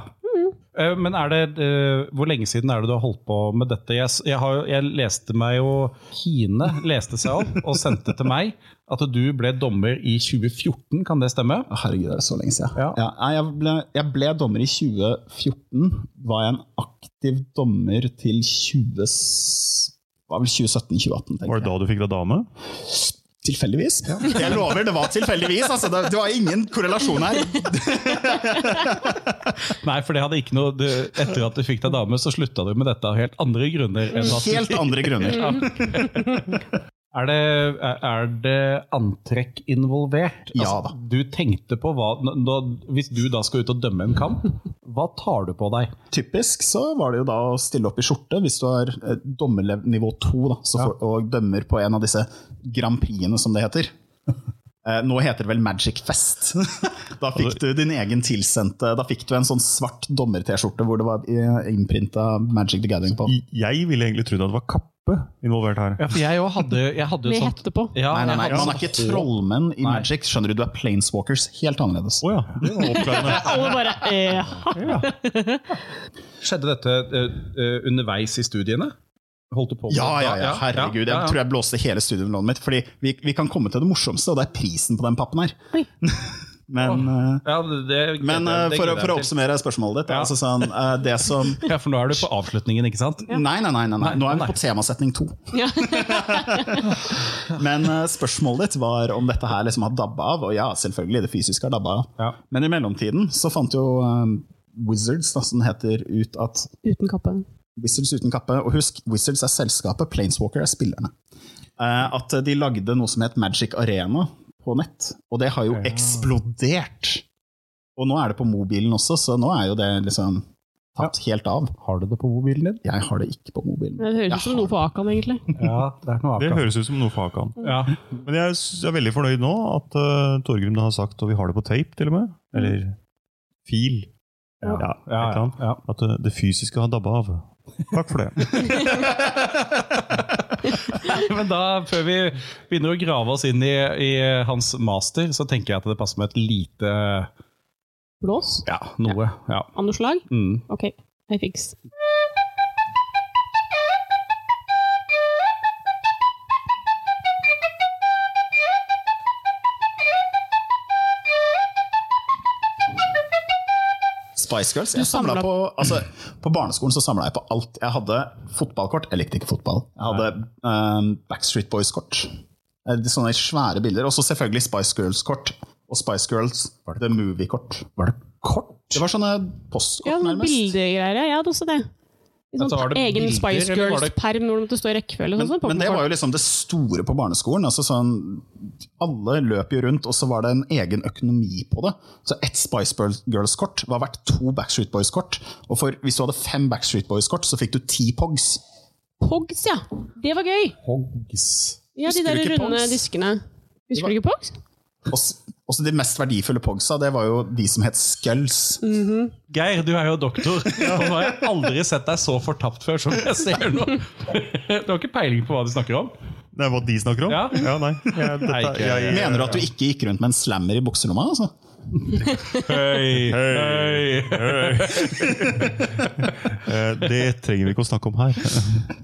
Eh, 0.79 0.95
Men 0.97 1.13
er 1.13 1.29
det, 1.29 1.41
eh, 1.61 2.07
hvor 2.15 2.25
lenge 2.25 2.47
siden 2.49 2.71
er 2.71 2.81
det 2.81 2.87
du 2.89 2.93
har 2.95 3.03
holdt 3.03 3.25
på 3.27 3.35
med 3.53 3.67
dette? 3.69 3.93
Jeg, 3.93 4.09
jeg, 4.25 4.39
har, 4.41 4.63
jeg 4.65 4.87
leste 4.95 5.35
meg 5.37 5.57
jo 5.59 5.91
Kine 6.15 6.69
leste 6.87 7.19
seg 7.21 7.43
opp 7.43 7.59
og 7.67 7.75
sendte 7.77 8.15
til 8.17 8.25
meg 8.31 8.55
at 8.91 8.99
du 9.15 9.21
ble 9.37 9.53
dommer 9.55 9.95
i 10.03 10.17
2014, 10.19 11.05
kan 11.07 11.21
det 11.23 11.29
stemme? 11.31 11.61
Herregud, 11.71 12.09
det 12.11 12.17
er 12.19 12.25
så 12.25 12.35
lenge 12.39 12.51
siden. 12.57 12.75
Ja. 12.77 12.89
Ja, 12.99 13.07
jeg, 13.37 13.45
ble, 13.61 13.77
jeg 13.95 14.09
ble 14.15 14.33
dommer 14.39 14.59
i 14.63 14.67
2014. 14.67 15.89
Var 16.27 16.43
jeg 16.43 16.53
en 16.55 16.61
aktiv 16.83 17.41
dommer 17.55 18.09
til 18.19 18.41
20... 18.43 19.07
var 20.29 20.43
vel 20.43 20.51
2017-2018, 20.51 21.39
tenker 21.39 21.51
Var 21.53 21.63
det 21.63 21.69
da 21.71 21.77
du 21.79 21.87
fikk 21.89 22.03
deg 22.03 22.11
dame? 22.11 22.41
Tilfeldigvis. 23.43 23.97
Jeg 24.39 24.53
lover, 24.55 24.85
det 24.87 24.93
var 24.95 25.09
tilfeldigvis. 25.11 25.65
Altså, 25.67 25.89
det, 25.91 26.05
det 26.13 26.15
var 26.15 26.31
ingen 26.31 26.61
korrelasjon 26.71 27.25
her. 27.27 27.41
Nei, 29.89 29.97
for 30.07 30.15
det 30.15 30.23
hadde 30.23 30.39
ikke 30.39 30.55
noe 30.55 30.71
du, 30.79 30.85
Etter 31.11 31.43
at 31.43 31.59
du 31.59 31.63
fikk 31.67 31.83
deg 31.83 31.91
dame, 31.91 32.15
så 32.23 32.31
slutta 32.31 32.63
du 32.63 32.71
med 32.71 32.87
dette 32.87 33.03
av 33.09 33.19
helt 33.19 33.35
andre 33.43 33.67
grunner. 33.73 34.15
Enn 34.15 34.31
at 34.31 34.47
du- 34.47 34.55
Helt 34.55 34.71
andre 34.79 35.03
grunner. 35.03 35.33
Er 37.13 37.27
det, 37.29 37.35
er- 38.09 38.29
det 38.41 38.85
antrekk 38.95 39.59
involvert? 39.69 40.47
Altså, 40.49 40.63
Ja 40.63 40.79
da. 40.81 40.93
Du 41.11 41.19
tenkte 41.29 41.77
på 41.77 41.91
hva 41.93 42.07
da, 42.23 42.55
Hvis 42.89 43.11
du 43.13 43.27
da 43.29 43.43
skal 43.45 43.61
ut 43.61 43.69
og 43.69 43.83
dømme 43.83 44.07
en 44.09 44.15
kamp, 44.17 44.47
hva 44.93 45.05
tar 45.19 45.45
du 45.45 45.53
på 45.53 45.69
deg? 45.75 45.93
Typisk 46.15 46.63
så 46.65 46.81
var 46.97 47.11
det 47.13 47.21
jo 47.21 47.27
da 47.29 47.37
å 47.51 47.59
stille 47.61 47.85
opp 47.91 47.99
i 48.01 48.05
skjorte 48.07 48.41
hvis 48.41 48.57
du 48.61 48.65
har 48.65 48.89
eh, 48.89 49.21
dommernivå 49.23 50.09
to 50.25 50.47
da, 50.55 50.57
så 50.65 50.81
får, 50.87 50.97
og 51.05 51.29
dømmer 51.33 51.67
på 51.69 51.79
en 51.83 51.99
av 51.99 52.01
disse 52.01 52.25
Grand 52.73 52.97
Prixene, 53.01 53.37
som 53.37 53.53
det 53.53 53.61
heter. 53.67 53.91
Eh, 54.83 54.99
Nå 55.07 55.15
heter 55.23 55.45
det 55.45 55.51
vel 55.53 55.61
Magic 55.63 56.01
Fest. 56.07 56.53
Da 57.23 57.29
fikk 57.31 57.55
du 57.61 57.69
din 57.77 57.91
egen 57.95 58.19
tilsendte 58.25 58.89
Da 58.97 59.03
fikk 59.07 59.21
du 59.29 59.35
en 59.37 59.45
sånn 59.47 59.61
svart 59.63 60.09
dommer-T-skjorte 60.11 60.83
hvor 60.83 60.99
det 60.99 61.05
var 61.07 61.21
eh, 61.31 61.69
innprinta 61.71 62.33
Magic 62.43 62.81
the 62.83 62.89
Gathering 62.91 63.15
på. 63.15 63.29
Jeg 63.55 63.85
ville 63.87 64.09
egentlig 64.09 64.25
trodd 64.27 64.43
at 64.43 64.51
det 64.51 64.57
var 64.57 64.65
kappe 64.73 64.89
involvert 65.43 65.79
her. 65.79 65.95
Ja, 65.99 66.07
for 66.11 66.19
jeg 66.19 66.39
òg 66.43 66.51
hadde, 66.57 66.81
jeg 66.97 67.07
hadde 67.11 67.27
jo 67.27 67.31
Med 67.33 67.41
sånt 67.43 67.61
hette 67.61 67.71
på. 67.75 67.85
ja, 67.99 68.11
Nei, 68.15 68.25
nei, 68.27 68.35
nei, 68.39 68.49
man 68.55 68.71
er 68.73 68.77
ikke 68.79 68.91
trollmenn 68.97 69.69
i 69.75 69.83
Nei. 69.83 69.87
Magic. 69.99 70.27
Skjønner 70.27 70.51
du, 70.51 70.57
du 70.59 70.63
er 70.65 70.71
planeswalkers. 70.75 71.47
Helt 71.61 71.83
annerledes. 71.83 72.19
Oh, 72.23 72.31
ja, 72.35 72.43
det 72.63 72.75
var. 73.07 73.31
Alle 73.53 73.71
bare 73.75 73.95
eh, 74.11 74.53
Skjedde 76.43 76.71
dette 76.73 76.95
uh, 77.11 77.77
underveis 77.87 78.35
i 78.39 78.43
studiene? 78.47 78.89
Holdt 79.53 79.73
du 79.73 79.77
på 79.79 79.91
med 79.91 79.97
Ja, 79.97 80.09
ja, 80.25 80.33
ja, 80.41 80.53
herregud. 80.61 81.05
ja, 81.07 81.13
ja. 81.13 81.19
Jeg 81.21 81.29
tror 81.33 81.41
jeg 81.43 81.51
blåste 81.53 81.79
hele 81.83 82.01
studielånet 82.03 82.49
mitt. 82.53 82.63
Fordi 82.63 82.81
vi, 83.03 83.13
vi 83.23 83.35
kan 83.37 83.49
komme 83.51 83.69
til 83.73 83.83
det 83.83 83.89
morsomste, 83.89 84.33
og 84.33 84.39
det 84.41 84.47
er 84.49 84.55
prisen 84.57 84.97
på 84.99 85.05
den 85.05 85.19
pappen 85.19 85.45
her. 85.45 85.53
Men, 86.73 87.01
oh, 87.11 87.33
Ja, 87.45 87.57
det, 87.61 87.77
det, 87.89 87.97
men 88.23 88.45
det- 88.47 88.53
eh, 88.53 88.69
det 88.71 88.77
for, 88.79 88.87
for 88.97 89.11
å 89.11 89.17
oppsummere 89.19 89.57
spørsmålet 89.59 90.05
ditt, 90.07 90.13
Ja. 90.15 90.21
altså 90.23 90.37
sånn, 90.39 90.63
det 91.03 91.17
som 91.21 91.49
Ja, 91.69 91.75
For 91.77 91.91
nå 91.91 91.99
er 91.99 92.07
du 92.07 92.15
på 92.15 92.29
avslutningen, 92.31 92.87
ikke 92.87 92.97
sant? 93.01 93.19
Nei, 93.27 93.57
nei, 93.61 93.69
nei, 93.75 93.83
nei, 93.91 93.99
nei. 93.99 94.13
nå 94.15 94.29
er 94.31 94.39
vi 94.39 94.47
på 94.47 94.55
temasetning 94.57 95.11
to. 95.13 95.27
ja. 95.59 95.67
Men 97.67 97.85
spørsmålet 98.09 98.71
ditt 98.73 98.79
var 98.81 99.11
om 99.15 99.27
dette 99.29 99.49
her 99.51 99.67
liksom 99.67 99.85
har 99.85 99.93
dabba 99.97 100.31
av, 100.37 100.47
og 100.47 100.55
ja, 100.55 100.69
selvfølgelig, 100.79 101.25
det 101.27 101.31
fysiske 101.35 101.67
har 101.67 101.73
dabba 101.75 101.97
av. 101.99 102.05
Ja. 102.19 102.31
Men 102.55 102.67
i 102.67 102.71
mellomtiden 102.71 103.27
så 103.35 103.51
fant 103.53 103.75
jo 103.75 103.83
Wizards, 104.87 105.33
da, 105.35 105.43
som 105.45 105.59
den 105.59 105.67
heter, 105.67 106.01
ut 106.09 106.39
at 106.41 106.63
Uten 106.87 107.11
kappe. 107.11 107.35
Wizards 107.81 108.13
uten 108.13 108.33
kappe, 108.33 108.59
og 108.61 108.73
husk, 108.75 109.01
Wizards 109.09 109.43
er 109.45 109.51
selskapet, 109.51 110.11
Planeswalker 110.13 110.61
er 110.61 110.69
spillerne. 110.69 111.13
Eh, 111.81 112.07
at 112.13 112.35
de 112.45 112.55
lagde 112.57 112.95
noe 112.97 113.09
som 113.09 113.25
het 113.25 113.37
Magic 113.39 113.73
Arena 113.79 114.27
på 114.63 114.75
nett, 114.79 115.11
og 115.33 115.41
det 115.41 115.51
har 115.55 115.67
jo 115.67 115.79
eksplodert. 115.87 117.23
Og 117.99 118.09
nå 118.09 118.17
er 118.21 118.31
det 118.31 118.39
på 118.39 118.47
mobilen 118.47 118.93
også, 118.95 119.17
så 119.19 119.37
nå 119.41 119.51
er 119.57 119.71
jo 119.71 119.77
det 119.77 119.89
liksom 120.05 120.41
tatt 120.97 121.17
helt 121.25 121.47
av. 121.49 121.67
Har 121.87 121.99
du 121.99 122.05
det 122.05 122.17
på 122.21 122.29
mobilen 122.29 122.67
din? 122.69 122.79
Jeg 122.85 123.05
har 123.07 123.21
det 123.21 123.27
ikke 123.33 123.55
på 123.57 123.63
mobilen. 123.65 123.97
Det 123.97 124.13
høres 124.13 124.35
ut 124.37 124.45
som 124.45 124.57
noe 124.59 124.69
på 124.69 124.77
Akan, 124.77 125.09
egentlig. 125.09 125.39
Ja, 125.69 125.89
det 126.03 126.15
er 126.15 126.25
noe 126.25 126.39
Det 126.41 126.51
høres 126.53 126.77
ut 126.77 126.87
som 126.89 126.99
noe 127.01 127.13
på 127.13 127.25
Akan. 127.25 127.53
Ja. 127.65 127.79
Men 128.13 128.37
jeg 128.37 128.53
er 128.53 128.97
veldig 128.97 129.13
fornøyd 129.15 129.41
nå 129.41 129.53
at 129.73 129.97
uh, 129.97 130.41
Torgrim 130.45 130.77
har 130.77 130.93
sagt, 130.93 131.17
og 131.25 131.33
vi 131.33 131.37
har 131.39 131.49
det 131.49 131.57
på 131.57 131.65
tape 131.65 131.97
til 131.97 132.13
og 132.13 132.19
med, 132.19 132.27
Eller 132.57 132.91
fil. 133.69 134.03
Ja, 134.63 134.77
Ja, 134.79 134.93
ja, 135.11 135.47
ja. 135.59 135.73
At 135.91 135.99
det, 135.99 136.21
det 136.23 136.31
fysiske 136.37 136.79
har 136.79 136.87
dabba 136.93 137.17
av. 137.19 137.33
Takk 137.93 138.09
for 138.11 138.17
det. 138.23 138.29
Men 141.37 141.47
da, 141.49 141.83
før 141.87 142.03
vi 142.07 142.15
begynner 142.69 142.91
å 142.93 142.99
grave 142.99 143.31
oss 143.35 143.43
inn 143.47 143.63
i, 143.63 143.73
i 144.03 144.11
hans 144.47 144.73
master, 144.79 145.31
så 145.35 145.43
tenker 145.49 145.73
jeg 145.73 145.79
at 145.81 145.87
det 145.89 145.97
passer 145.99 146.19
med 146.21 146.29
et 146.31 146.37
lite 146.39 146.89
Blås? 148.23 148.49
Ja, 148.69 148.79
noe. 149.03 149.25
Ja. 149.51 149.51
Ja. 149.51 149.61
noe 149.83 149.93
slag? 149.95 150.17
Mm. 150.31 150.61
Ok, 150.71 150.83
I 151.33 151.37
fix. 151.41 151.73
Spice 164.53 164.73
Girls. 164.77 164.93
Jeg 164.95 165.05
samlet- 165.09 165.41
på, 165.41 165.53
altså, 165.81 165.99
på 166.41 166.51
barneskolen 166.53 166.93
så 166.93 167.01
samla 167.01 167.25
jeg 167.27 167.33
på 167.33 167.43
alt. 167.51 167.77
Jeg 167.81 167.91
hadde 167.97 168.21
fotballkort. 168.57 169.09
Jeg 169.11 169.19
likte 169.19 169.39
ikke 169.41 169.49
fotball. 169.49 169.83
Jeg 169.97 170.05
hadde 170.05 170.47
um, 170.63 171.13
Backstreet 171.29 171.69
Boys-kort. 171.73 172.23
Eh, 172.89 172.97
Sånne 173.09 173.33
svære 173.33 173.81
bilder. 173.83 174.05
Og 174.05 174.13
så 174.13 174.21
selvfølgelig 174.23 174.61
Spice 174.69 174.93
Girls-kort. 174.97 175.53
Og 175.89 175.97
Spice 175.99 176.27
Girls 176.29 176.63
The 176.99 177.09
Movie-kort. 177.09 177.83
Var 177.97 178.05
det 178.11 178.15
kort? 178.43 178.69
Det 178.93 179.01
var 179.01 179.09
sånne 179.09 179.33
postkort, 179.73 180.07
Ja, 180.11 180.19
nærmest. 180.21 180.51
bildegreier. 180.51 181.15
Jeg 181.25 181.35
hadde 181.37 181.49
også 181.49 181.65
det. 181.65 181.79
Sånn 182.53 182.67
Altså, 182.67 182.77
var 182.77 182.91
egen 182.93 183.23
bilder, 183.23 183.33
Spice 183.33 183.65
det- 183.65 183.77
Girls-perm 183.79 184.43
hvor 184.45 184.59
du 184.59 184.61
måtte 184.67 184.77
stå 184.77 184.89
i 184.91 184.93
rekkefølge. 184.99 185.37
Men, 185.39 185.47
Sånn, 185.47 185.59
sånn, 185.59 185.69
men 185.73 185.79
det 185.79 185.87
var 185.89 186.03
jo 186.03 186.09
liksom 186.13 186.31
det 186.31 186.39
store 186.43 187.03
på 187.03 187.15
barneskolen. 187.17 187.65
Altså 187.65 187.81
sånn, 187.81 188.41
alle 189.01 189.41
løp 189.41 189.71
jo 189.73 189.81
rundt, 189.81 190.05
og 190.05 190.13
så 190.13 190.27
var 190.29 190.43
det 190.45 190.51
en 190.51 190.63
egen 190.69 191.01
økonomi 191.01 191.65
på 191.71 191.81
det. 191.87 191.95
Så 192.29 192.37
ett 192.43 192.55
Spice 192.55 192.93
Girls-kort 193.25 193.87
var 193.89 193.99
verdt 194.05 194.23
to 194.29 194.51
Backstreet 194.51 194.91
Boys-kort. 194.91 195.39
Og 195.67 195.79
for, 195.79 195.91
hvis 196.03 196.15
du 196.17 196.23
hadde 196.27 196.35
fem 196.37 196.69
Backstreet 196.69 197.07
Boys-kort, 197.07 197.41
så 197.49 197.57
fikk 197.57 197.71
du 197.71 197.79
ti 197.79 198.11
Pogs. 198.13 198.59
Pogs, 199.19 199.65
ja! 199.65 199.79
Det 200.21 200.35
var 200.35 200.43
gøy! 200.43 200.73
Pogs. 200.85 201.79
Ja, 201.97 202.11
De 202.11 202.23
der 202.23 202.35
runde 202.35 202.59
Pogs? 202.59 202.89
diskene. 202.89 203.41
Husker 203.89 204.07
du 204.09 204.19
ikke 204.19 204.29
Pogs? 204.29 205.33
Også 205.63 205.83
de 205.85 205.93
mest 205.95 206.17
verdifulle 206.19 206.59
Pogsa, 206.59 206.97
det 206.99 207.13
var 207.15 207.23
jo 207.23 207.37
de 207.47 207.65
som 207.71 207.85
het 207.85 207.95
Skulls. 207.95 208.81
Geir, 209.55 209.83
du 209.87 209.93
er 209.95 210.09
jo 210.09 210.17
doktor, 210.19 210.59
og 210.59 211.03
nå 211.05 211.13
har 211.13 211.23
jeg 211.23 211.37
aldri 211.47 211.85
sett 211.87 212.03
deg 212.09 212.19
så 212.19 212.35
fortapt 212.43 212.83
før 212.83 212.99
som 212.99 213.15
jeg 213.15 213.35
ser 213.39 213.69
nå. 213.71 213.87
Du 213.87 214.91
har 214.91 214.97
ikke 214.97 215.13
peiling 215.13 215.45
på 215.47 215.55
hva 215.55 215.63
de 215.63 215.71
snakker 215.71 216.01
om? 216.01 216.11
Det 216.53 216.67
er 216.67 216.73
hva 216.73 216.81
de 216.85 216.97
snakker 216.99 217.29
om? 217.29 217.31
Ja. 217.33 217.77
nei. 217.81 217.93
Jeg, 218.11 218.41
dette, 218.43 218.73
jeg, 218.83 219.05
jeg, 219.07 219.15
Mener 219.15 219.39
du 219.39 219.45
at 219.47 219.55
du 219.55 219.61
ikke 219.63 219.87
gikk 219.93 220.03
rundt 220.09 220.21
med 220.21 220.33
en 220.33 220.35
slammer 220.37 220.77
i 220.77 220.83
bukselomma? 220.83 221.29
Altså? 221.31 221.47
Høy, 222.67 223.31
hei, 223.33 224.21
hei. 224.29 224.69
det 227.03 227.21
trenger 227.45 227.67
vi 227.67 227.73
ikke 227.73 227.83
å 227.83 227.87
snakke 227.87 228.09
om 228.09 228.17
her. 228.21 228.37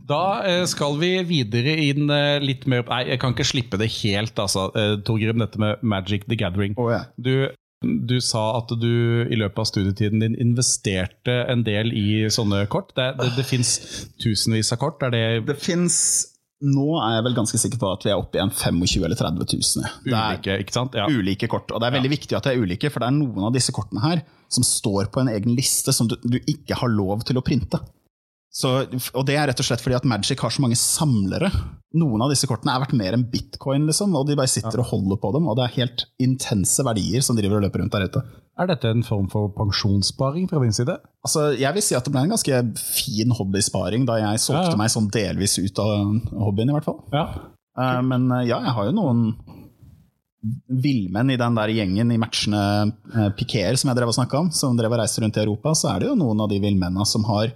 Da 0.10 0.24
eh, 0.48 0.64
skal 0.70 0.98
vi 1.02 1.12
videre 1.28 1.76
inn 1.86 2.10
eh, 2.14 2.40
litt 2.44 2.66
mer 2.70 2.86
Nei, 2.90 3.04
jeg 3.12 3.22
kan 3.22 3.36
ikke 3.36 3.48
slippe 3.48 3.80
det 3.82 3.92
helt, 4.00 4.40
altså. 4.42 4.70
Eh, 4.74 4.96
Torgrim, 5.06 5.42
dette 5.44 5.62
med 5.62 5.84
Magic 5.86 6.26
the 6.30 6.38
Gathering. 6.40 6.74
Oh, 6.80 6.90
ja. 6.94 7.04
Du, 7.20 7.52
du 7.84 8.18
sa 8.24 8.58
at 8.58 8.74
du 8.82 8.92
i 9.30 9.38
løpet 9.40 9.62
av 9.62 9.70
studietiden 9.70 10.24
din 10.24 10.40
investerte 10.40 11.44
en 11.52 11.64
del 11.68 11.94
i 11.94 12.26
sånne 12.34 12.66
kort. 12.72 12.96
Det, 12.98 13.12
det, 13.22 13.32
det 13.38 13.48
fins 13.48 13.78
tusenvis 14.24 14.74
av 14.76 14.82
kort. 14.82 15.04
Er 15.06 15.16
det 15.16 15.26
Det 15.52 15.60
fins 15.62 16.00
Nå 16.60 16.88
er 17.00 17.14
jeg 17.16 17.24
vel 17.30 17.36
ganske 17.38 17.60
sikker 17.62 17.80
på 17.80 17.90
at 17.94 18.04
vi 18.04 18.12
er 18.12 18.20
oppe 18.20 18.36
i 18.36 18.42
en 18.44 18.52
25 18.52 19.06
eller 19.08 19.16
30 19.16 19.46
000. 19.48 19.92
Det 20.04 20.12
er 20.12 20.34
ulike, 20.34 20.58
ikke 20.66 20.76
sant? 20.76 20.98
Ja. 20.98 21.06
ulike 21.08 21.48
kort. 21.52 21.72
Og 21.72 21.80
det 21.80 21.88
er 21.88 21.96
veldig 21.96 22.12
viktig 22.12 22.36
at 22.36 22.50
det 22.50 22.56
er 22.56 22.66
ulike, 22.66 22.92
for 22.92 23.00
det 23.00 23.08
er 23.08 23.16
noen 23.16 23.48
av 23.48 23.54
disse 23.56 23.72
kortene 23.76 24.04
her 24.04 24.26
som 24.52 24.66
står 24.66 25.08
på 25.14 25.24
en 25.24 25.32
egen 25.32 25.56
liste 25.56 25.94
som 25.96 26.10
du, 26.10 26.18
du 26.26 26.36
ikke 26.42 26.76
har 26.82 26.92
lov 26.92 27.24
til 27.28 27.40
å 27.40 27.46
printe. 27.46 27.80
Så, 28.52 28.70
og 29.14 29.24
det 29.30 29.36
er 29.38 29.46
rett 29.52 29.62
og 29.62 29.68
slett 29.68 29.82
fordi 29.84 29.96
at 30.00 30.08
Magic 30.10 30.42
har 30.42 30.52
så 30.52 30.64
mange 30.64 30.76
samlere. 30.80 31.52
Noen 32.02 32.26
av 32.26 32.32
disse 32.34 32.50
kortene 32.50 32.74
er 32.74 32.82
verdt 32.82 32.98
mer 32.98 33.16
enn 33.16 33.28
bitcoin, 33.30 33.86
liksom, 33.88 34.16
og 34.18 34.26
de 34.28 34.36
bare 34.38 34.50
sitter 34.50 34.82
og 34.82 34.90
holder 34.90 35.22
på 35.22 35.32
dem. 35.38 35.48
Og 35.48 35.56
det 35.58 35.68
er 35.68 35.76
helt 35.78 36.06
intense 36.22 36.84
verdier 36.86 37.24
som 37.26 37.38
driver 37.38 37.60
og 37.62 37.68
løper 37.68 37.84
rundt 37.86 37.96
der 37.96 38.10
ute. 38.10 38.26
Er 38.60 38.68
dette 38.68 38.90
en 38.92 39.06
form 39.08 39.30
for 39.32 39.54
pensjonssparing 39.56 40.50
fra 40.52 40.60
din 40.60 40.76
side? 40.76 40.98
Altså, 41.24 41.46
jeg 41.56 41.72
vil 41.78 41.86
si 41.86 41.96
at 41.96 42.04
det 42.04 42.12
ble 42.12 42.26
en 42.26 42.34
ganske 42.34 42.58
fin 42.82 43.32
hobbysparing 43.38 44.04
da 44.10 44.18
jeg 44.20 44.42
solgte 44.44 44.66
Ja, 44.68 44.74
ja. 44.74 44.80
meg 44.82 44.92
sånn 44.92 45.08
delvis 45.14 45.56
ut 45.62 45.80
av 45.80 45.94
hobbyen, 46.44 46.74
i 46.74 46.76
hvert 46.76 46.90
fall. 46.90 47.00
Ja. 47.16 47.24
Eh, 47.80 48.02
Men 48.04 48.28
eh, 48.36 48.50
ja, 48.50 48.60
jeg 48.68 48.76
har 48.76 48.90
jo 48.90 48.98
noen 48.98 49.24
villmenn 50.70 51.34
i 51.34 51.40
den 51.40 51.58
der 51.58 51.72
gjengen 51.76 52.14
i 52.16 52.20
matchene 52.20 52.60
uh, 53.12 53.26
Piquer 53.36 53.76
som 53.76 53.90
jeg 53.92 53.98
drev 54.00 54.12
og 54.12 54.16
snakka 54.16 54.40
om, 54.40 54.52
som 54.56 54.78
drev 54.80 54.94
og 54.96 55.02
reiste 55.02 55.20
rundt 55.24 55.36
i 55.36 55.42
Europa, 55.44 55.74
så 55.76 55.90
er 55.92 56.00
det 56.00 56.08
jo 56.08 56.16
noen 56.20 56.40
av 56.46 56.48
de 56.52 56.62
villmennene 56.64 57.08
som 57.08 57.26
har 57.28 57.52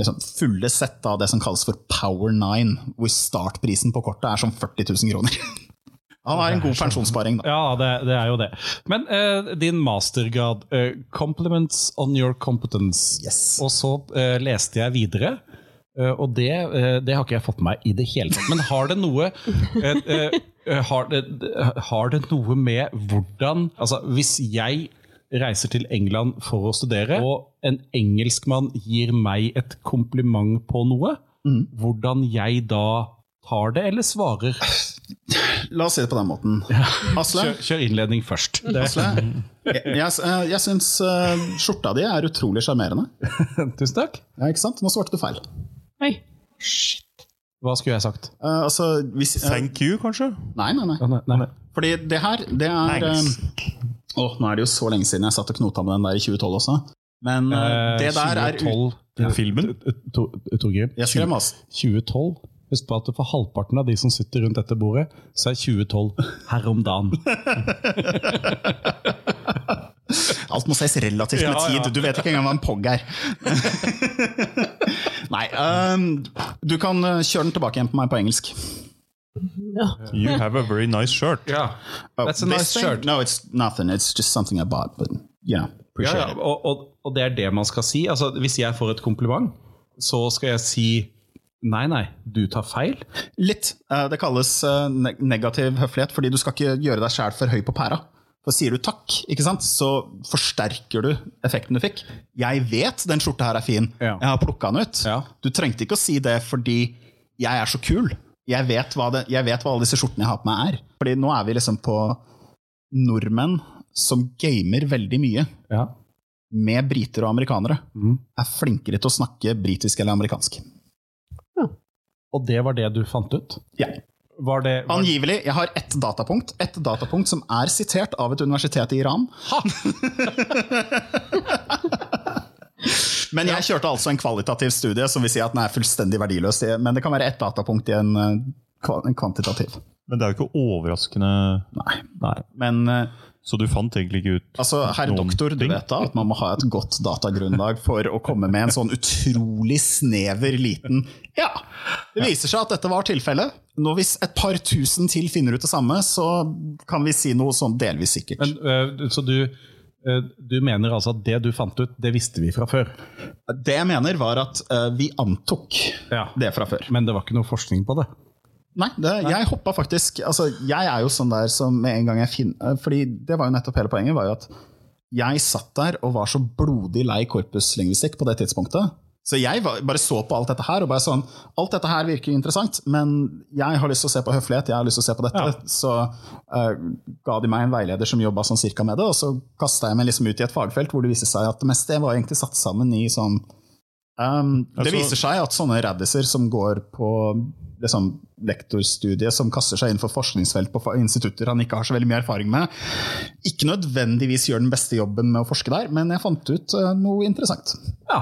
liksom 0.00 0.18
fulle 0.20 0.68
sett 0.72 1.04
av 1.08 1.18
det 1.20 1.30
som 1.32 1.40
kalles 1.40 1.64
for 1.64 1.80
Power 1.88 2.32
Nine, 2.32 2.92
hvor 2.96 3.08
startprisen 3.12 3.92
på 3.92 4.02
kortet 4.04 4.28
er 4.30 4.42
sånn 4.44 4.52
40 4.52 4.92
000 4.92 5.12
kroner. 5.14 5.38
Han 6.30 6.38
har 6.40 6.54
en 6.56 6.62
god 6.64 6.76
pensjonssparing, 6.78 7.38
da. 7.40 7.50
Ja, 7.50 7.62
det, 7.80 7.90
det 8.08 8.16
er 8.16 8.30
jo 8.32 8.36
det. 8.40 8.48
Men 8.90 9.06
eh, 9.10 9.50
din 9.60 9.78
mastergrad, 9.82 10.64
eh, 10.72 10.92
'Compliments 11.12 11.90
on 11.98 12.16
your 12.16 12.34
competence', 12.34 13.20
Yes. 13.24 13.58
og 13.62 13.70
så 13.74 13.92
eh, 14.16 14.38
leste 14.42 14.80
jeg 14.80 14.92
videre. 14.96 15.38
eh, 15.98 16.12
og 16.14 16.34
det, 16.36 16.50
eh, 16.50 17.00
det 17.04 17.14
har 17.16 17.24
ikke 17.26 17.36
jeg 17.38 17.42
fått 17.48 17.58
med 17.60 17.74
meg 17.74 17.90
i 17.90 17.92
det 17.98 18.06
hele 18.14 18.30
tatt. 18.30 18.48
Men 18.48 18.58
har 18.70 18.86
det 18.88 18.96
noe 18.98 19.30
eh, 19.82 20.82
har, 20.86 21.08
det, 21.10 21.24
har 21.90 22.10
det 22.12 22.22
noe 22.30 22.54
med 22.56 22.92
hvordan 23.10 23.70
Altså, 23.78 24.00
hvis 24.14 24.36
jeg 24.54 24.88
reiser 25.32 25.68
til 25.70 25.84
England 25.94 26.40
for 26.42 26.70
å 26.70 26.72
studere, 26.74 27.20
og 27.22 27.50
en 27.62 27.76
engelskmann 27.94 28.70
gir 28.86 29.12
meg 29.14 29.52
et 29.58 29.76
kompliment 29.86 30.58
på 30.66 30.82
noe, 30.90 31.16
hvordan 31.80 32.24
jeg 32.32 32.64
da 32.68 33.06
tar 33.46 33.70
det, 33.76 33.84
eller 33.92 34.02
svarer? 34.02 34.58
La 35.76 35.86
oss 35.86 35.94
si 35.98 36.02
det 36.04 36.10
på 36.10 36.16
den 36.18 36.28
måten. 36.28 36.58
Asle, 37.20 37.44
Kjør, 37.50 37.60
kjør 37.68 37.84
innledning 37.86 38.22
først. 38.26 38.60
Det, 38.66 38.82
Asle 38.86 39.04
jeg, 39.70 39.82
jeg, 39.98 40.50
jeg 40.50 40.60
syns 40.64 40.88
eh, 41.04 41.44
skjorta 41.62 41.92
di 41.98 42.04
er 42.08 42.26
utrolig 42.28 42.62
sjarmerende. 42.66 43.06
tusen 43.78 43.96
takk. 44.00 44.20
Ja, 44.40 44.50
ikke 44.52 44.62
sant? 44.62 44.82
Nå 44.84 44.90
svarte 44.92 45.14
du 45.14 45.20
feil. 45.22 45.38
Oi. 46.04 46.14
Hva 47.60 47.74
skulle 47.76 47.98
jeg 47.98 48.04
sagt? 48.06 48.30
Uh, 48.40 48.62
altså, 48.66 48.86
hvis, 49.16 49.34
uh, 49.42 49.50
Thank 49.50 49.82
you, 49.84 49.98
kanskje? 50.00 50.30
nei, 50.56 50.70
nei, 50.76 50.86
nei. 50.88 50.96
Nei, 51.28 51.36
nei. 51.42 51.48
Fordi 51.76 51.90
det 52.08 52.20
her, 52.24 52.44
det 52.48 52.70
er 52.72 53.04
Thanks. 53.04 53.36
oh, 54.16 54.24
Åh, 54.24 54.38
Nå 54.40 54.48
er 54.50 54.56
det 54.58 54.64
jo 54.64 54.70
så 54.72 54.88
lenge 54.92 55.06
siden 55.06 55.28
jeg 55.28 55.36
satt 55.36 55.52
og 55.52 55.58
knota 55.60 55.84
med 55.86 55.98
den 55.98 56.06
der 56.08 56.16
i 56.18 56.22
2012 56.24 56.56
også. 56.62 56.78
Men 57.28 57.50
uh, 57.52 57.98
det 58.00 58.14
der 58.16 58.40
er 58.46 58.56
u- 58.64 58.88
2012. 59.20 59.34
Filmen? 59.36 59.74
To- 60.16 60.30
Torgeir, 60.56 60.88
Jeg 60.96 61.10
skrev 61.12 61.28
masse. 61.28 61.58
2012. 61.76 62.40
Husk 62.70 62.86
på 62.86 62.96
at 63.00 63.08
for 63.16 63.26
halvparten 63.26 63.78
av 63.80 63.86
de 63.88 63.96
som 63.98 64.10
sitter 64.14 64.44
rundt 64.44 64.58
dette 64.60 64.76
bordet, 64.78 65.08
så 65.34 65.50
er 65.50 65.58
2012 65.58 66.12
her 66.52 66.68
om 66.70 66.82
dagen. 66.86 67.10
Alt 70.50 70.66
må 70.66 70.74
ses 70.74 70.96
relativt 71.02 71.42
med 71.44 71.50
Ja, 71.54 71.68
ja. 71.70 71.82
tid. 71.84 71.92
Du 71.94 72.00
vet 72.02 72.18
ikke 72.18 72.30
engang 72.32 72.46
hva 72.48 72.54
en 72.56 72.62
POG 72.62 72.86
er. 72.90 73.02
Nei, 75.34 75.44
um, 75.54 76.06
du 76.66 76.74
kan 76.82 76.98
eh, 77.06 77.20
kjøre 77.22 77.46
den 77.46 77.52
tilbake 77.54 77.78
igjen 77.78 77.90
på 77.92 77.98
meg 78.00 78.10
på 78.10 78.18
engelsk. 78.18 78.50
You 80.12 80.34
have 80.40 80.58
a 80.58 80.62
very 80.66 80.86
nice 80.90 81.12
shirt. 81.14 81.46
Yeah, 81.48 81.76
Oh, 82.18 82.26
That's 82.26 82.42
a 82.42 82.46
this 82.46 82.56
nice 82.56 82.72
thing? 82.74 82.82
shirt. 82.82 83.04
No, 83.06 83.20
it's 83.22 83.46
nothing. 83.54 83.88
It's 83.90 84.12
just 84.12 84.32
something 84.34 84.58
I 84.60 84.64
bought, 84.64 84.98
but 84.98 85.08
you 85.10 85.56
know, 85.56 85.68
ja, 85.68 85.68
appreciate 85.94 86.18
ja. 86.26 86.32
it. 86.32 86.38
Og, 86.42 86.64
og, 86.66 86.76
og 87.06 87.14
det 87.14 87.22
er 87.28 87.36
det 87.38 87.52
man 87.54 87.64
skal 87.64 87.82
si. 87.86 88.06
Altså, 88.10 88.30
hvis 88.42 88.58
jeg 88.58 88.74
får 88.74 88.90
et 88.96 89.02
kompliment, 89.06 89.52
så 90.02 90.24
skal 90.34 90.48
jeg 90.56 90.60
si 90.66 90.88
nei, 91.62 91.86
nei, 91.92 92.04
du 92.24 92.46
tar 92.48 92.62
feil. 92.64 92.96
Litt. 93.38 93.74
Eh, 93.90 94.06
Det 94.08 94.18
kalles 94.20 94.52
eh, 94.64 94.88
negativ 95.20 95.76
høflighet, 95.80 96.12
fordi 96.16 96.30
du 96.32 96.38
skal 96.40 96.52
ikke 96.56 96.78
gjøre 96.80 97.00
deg 97.04 97.10
sjæl 97.14 97.32
for 97.36 97.46
høy 97.52 97.60
på 97.66 97.74
pæra. 97.76 98.00
For 98.40 98.56
sier 98.56 98.72
du 98.72 98.78
takk, 98.80 99.04
ikke 99.28 99.44
sant, 99.44 99.60
så 99.60 100.06
forsterker 100.24 101.02
du 101.04 101.10
effekten 101.44 101.76
du 101.76 101.80
fikk. 101.82 102.00
Jeg 102.40 102.62
vet 102.70 103.04
den 103.06 103.20
skjorta 103.20 103.50
her 103.50 103.58
er 103.60 103.66
fin, 103.66 103.90
Ja. 104.00 104.14
jeg 104.16 104.28
har 104.30 104.38
plukka 104.40 104.70
den 104.72 104.80
ut. 104.80 105.02
Ja. 105.04 105.18
Du 105.44 105.50
trengte 105.50 105.84
ikke 105.84 105.92
å 105.98 106.00
si 106.00 106.18
det 106.18 106.38
fordi 106.42 106.94
jeg 107.38 107.52
er 107.60 107.66
så 107.68 107.76
kul. 107.84 108.08
Jeg 108.48 108.66
vet 108.66 108.96
hva, 108.96 109.10
det, 109.12 109.26
jeg 109.28 109.44
vet 109.44 109.60
hva 109.62 109.74
alle 109.74 109.84
disse 109.84 109.98
skjortene 110.00 110.24
jeg 110.24 110.30
har 110.32 110.38
på 110.40 110.48
meg 110.48 110.72
er. 110.72 110.80
Fordi 110.98 111.14
nå 111.20 111.28
er 111.36 111.44
vi 111.44 111.52
liksom 111.58 111.76
på 111.84 111.98
nordmenn 112.96 113.58
som 113.92 114.24
gamer 114.40 114.86
veldig 114.88 115.20
mye 115.20 115.44
Ja. 115.70 115.84
med 116.50 116.88
briter 116.88 117.24
og 117.24 117.30
amerikanere. 117.36 117.76
Mm. 117.94 118.18
Er 118.38 118.44
flinkere 118.48 118.98
til 118.98 119.10
å 119.10 119.14
snakke 119.20 119.54
britisk 119.62 120.00
eller 120.00 120.12
amerikansk. 120.16 120.58
Og 122.34 122.46
det 122.46 122.60
var 122.66 122.72
det 122.78 122.88
du 122.94 123.02
fant 123.08 123.34
ut? 123.34 123.58
Ja. 123.80 123.88
Var 124.40 124.62
det 124.64 124.84
var, 124.86 124.98
Angivelig. 124.98 125.42
Jeg 125.44 125.52
har 125.52 125.68
ett 125.76 125.94
datapunkt 126.00 126.54
Et 126.62 126.74
datapunkt 126.80 127.28
som 127.28 127.42
er 127.52 127.68
sitert 127.68 128.14
av 128.16 128.32
et 128.32 128.40
universitet 128.40 128.92
i 128.96 129.00
Iran. 129.02 129.26
Men 133.36 133.46
jeg 133.52 133.66
kjørte 133.68 133.90
altså 133.90 134.10
en 134.10 134.18
kvalitativ 134.18 134.70
studie 134.74 135.06
som 135.12 135.22
vil 135.22 135.30
si 135.30 135.42
at 135.44 135.52
den 135.54 135.62
er 135.62 135.70
fullstendig 135.74 136.18
verdiløs. 136.22 136.62
Men 136.80 136.96
det 136.96 137.02
kan 137.04 137.12
være 137.14 137.28
ett 137.30 137.38
datapunkt 137.42 137.92
i 137.92 137.94
en, 137.98 138.16
en 138.16 139.16
kvantitativ. 139.18 139.76
Men 140.10 140.18
det 140.18 140.24
er 140.24 140.32
jo 140.32 140.36
ikke 140.38 140.58
overraskende 140.58 141.30
Nei. 141.76 141.96
Nei. 142.22 142.38
Men 142.58 142.80
eh, 142.90 143.26
Så 143.42 143.56
du 143.56 143.64
fant 143.72 143.94
egentlig 143.96 144.20
ikke 144.20 144.34
ut 144.36 144.58
Altså, 144.60 144.82
Herr 144.92 145.10
doktor, 145.16 145.54
du 145.56 145.62
ting. 145.62 145.70
vet 145.72 145.88
da 145.88 146.02
at 146.04 146.14
man 146.18 146.28
må 146.28 146.36
ha 146.42 146.50
et 146.52 146.64
godt 146.70 146.98
datagrunnlag 147.02 147.78
for 147.80 148.04
å 148.04 148.20
komme 148.22 148.50
med 148.52 148.66
en 148.68 148.74
sånn 148.74 148.92
utrolig 148.92 149.78
snever 149.80 150.58
liten 150.60 151.06
Ja, 151.38 151.48
det 152.14 152.26
viser 152.28 152.52
seg 152.52 152.66
at 152.66 152.74
dette 152.76 152.90
var 152.92 153.06
tilfellet. 153.08 153.54
Nå 153.80 153.94
Hvis 153.96 154.18
et 154.20 154.34
par 154.36 154.58
tusen 154.60 155.08
til 155.08 155.30
finner 155.32 155.56
ut 155.56 155.64
det 155.64 155.70
samme, 155.72 155.96
så 156.04 156.26
kan 156.90 157.04
vi 157.06 157.14
si 157.16 157.32
noe 157.38 157.54
sånn 157.56 157.78
delvis 157.80 158.12
sikkert. 158.18 158.44
Men, 158.44 158.56
øh, 158.60 159.08
så 159.08 159.24
du, 159.24 159.36
øh, 159.48 160.22
du 160.36 160.58
mener 160.60 160.92
altså 160.92 161.14
at 161.16 161.24
det 161.24 161.40
du 161.46 161.50
fant 161.56 161.80
ut, 161.80 161.96
det 161.96 162.12
visste 162.12 162.44
vi 162.44 162.52
fra 162.52 162.68
før? 162.68 162.92
det 163.64 163.74
jeg 163.80 163.86
mener, 163.88 164.14
var 164.20 164.38
at 164.44 164.60
eh, 164.70 164.90
vi 165.00 165.08
antok 165.18 165.74
Ja. 166.12 166.28
det 166.38 166.52
fra 166.54 166.68
før. 166.68 166.84
Men 166.92 167.08
det 167.08 167.16
var 167.16 167.24
ikke 167.24 167.34
noe 167.40 167.48
forskning 167.48 167.86
på 167.88 167.96
det? 168.02 168.06
Nei, 168.80 168.90
det, 169.02 169.14
jeg 169.26 169.48
hoppa 169.50 169.74
faktisk 169.76 170.22
altså, 170.24 170.46
Jeg 170.64 170.88
er 170.88 171.02
jo 171.04 171.10
sånn 171.12 171.32
der 171.32 171.50
som 171.52 171.74
med 171.82 171.98
en 171.98 172.10
gang 172.10 172.20
jeg 172.22 172.32
finner 172.32 172.78
Fordi 172.80 173.02
det 173.28 173.36
var 173.36 173.50
jo 173.50 173.56
nettopp 173.56 173.80
hele 173.80 173.92
poenget, 173.92 174.16
var 174.16 174.30
jo 174.30 174.36
at 174.38 174.48
jeg 175.10 175.42
satt 175.42 175.72
der 175.74 175.96
og 176.06 176.14
var 176.14 176.28
så 176.30 176.38
blodig 176.38 177.02
lei 177.02 177.24
korpuslingvistikk 177.26 178.14
på 178.14 178.28
det 178.28 178.36
tidspunktet. 178.38 178.92
Så 179.26 179.36
jeg 179.36 179.62
var, 179.62 179.80
bare 179.84 180.00
så 180.00 180.20
på 180.26 180.36
alt 180.36 180.48
dette 180.48 180.64
her 180.64 180.84
og 180.84 180.90
bare 180.90 181.02
sånn 181.04 181.20
Alt 181.60 181.74
dette 181.74 181.90
her 181.90 182.06
virker 182.08 182.32
interessant, 182.32 182.80
men 182.90 183.12
jeg 183.56 183.80
har 183.82 183.90
lyst 183.90 184.06
til 184.06 184.10
å 184.10 184.14
se 184.14 184.22
på 184.26 184.34
høflighet, 184.34 184.70
jeg 184.72 184.76
har 184.78 184.86
lyst 184.86 184.96
til 185.00 185.04
å 185.04 185.08
se 185.08 185.16
på 185.18 185.26
dette. 185.26 185.70
Så 185.70 185.92
uh, 185.92 186.72
ga 187.26 187.38
de 187.42 187.50
meg 187.52 187.66
en 187.66 187.74
veileder 187.74 188.08
som 188.08 188.22
jobba 188.22 188.46
sånn 188.46 188.60
cirka 188.60 188.86
med 188.86 188.98
det, 188.98 189.10
og 189.10 189.18
så 189.18 189.34
kasta 189.60 189.90
jeg 189.90 190.00
meg 190.00 190.08
liksom 190.08 190.30
ut 190.30 190.40
i 190.40 190.46
et 190.46 190.54
fagfelt 190.54 190.94
hvor 190.94 191.04
det 191.04 191.12
viste 191.12 191.28
seg 191.28 191.50
at 191.50 191.60
det 191.60 191.68
meste 191.68 192.00
var 192.00 192.16
egentlig 192.16 192.40
satt 192.40 192.58
sammen 192.58 192.94
i 192.96 193.04
sånn 193.12 193.38
um, 194.20 194.52
Det 194.68 194.84
Altså- 194.84 194.94
viser 194.96 195.20
seg 195.24 195.40
at 195.42 195.56
sånne 195.56 195.80
raddiser 195.84 196.26
som 196.28 196.48
går 196.52 196.82
på 196.94 197.08
liksom, 197.80 198.10
lektorstudiet, 198.44 199.32
som 199.32 199.48
kaster 199.50 199.80
seg 199.80 199.90
inn 199.94 200.00
for 200.02 200.12
forskningsfelt 200.12 200.68
på 200.74 200.82
institutter 201.00 201.48
han 201.48 201.60
ikke 201.64 201.78
har 201.80 201.88
så 201.88 201.94
veldig 201.96 202.08
mye 202.10 202.18
erfaring 202.20 202.50
med, 202.52 202.68
ikke 203.48 203.68
nødvendigvis 203.70 204.48
gjør 204.50 204.60
den 204.60 204.72
beste 204.72 204.98
jobben 205.00 205.32
med 205.32 205.40
å 205.42 205.48
forske 205.48 205.72
der, 205.72 205.88
men 205.88 206.12
jeg 206.12 206.20
fant 206.20 206.52
ut 206.52 206.74
uh, 206.76 206.92
noe 207.00 207.24
interessant. 207.24 207.72
Ja. 208.10 208.20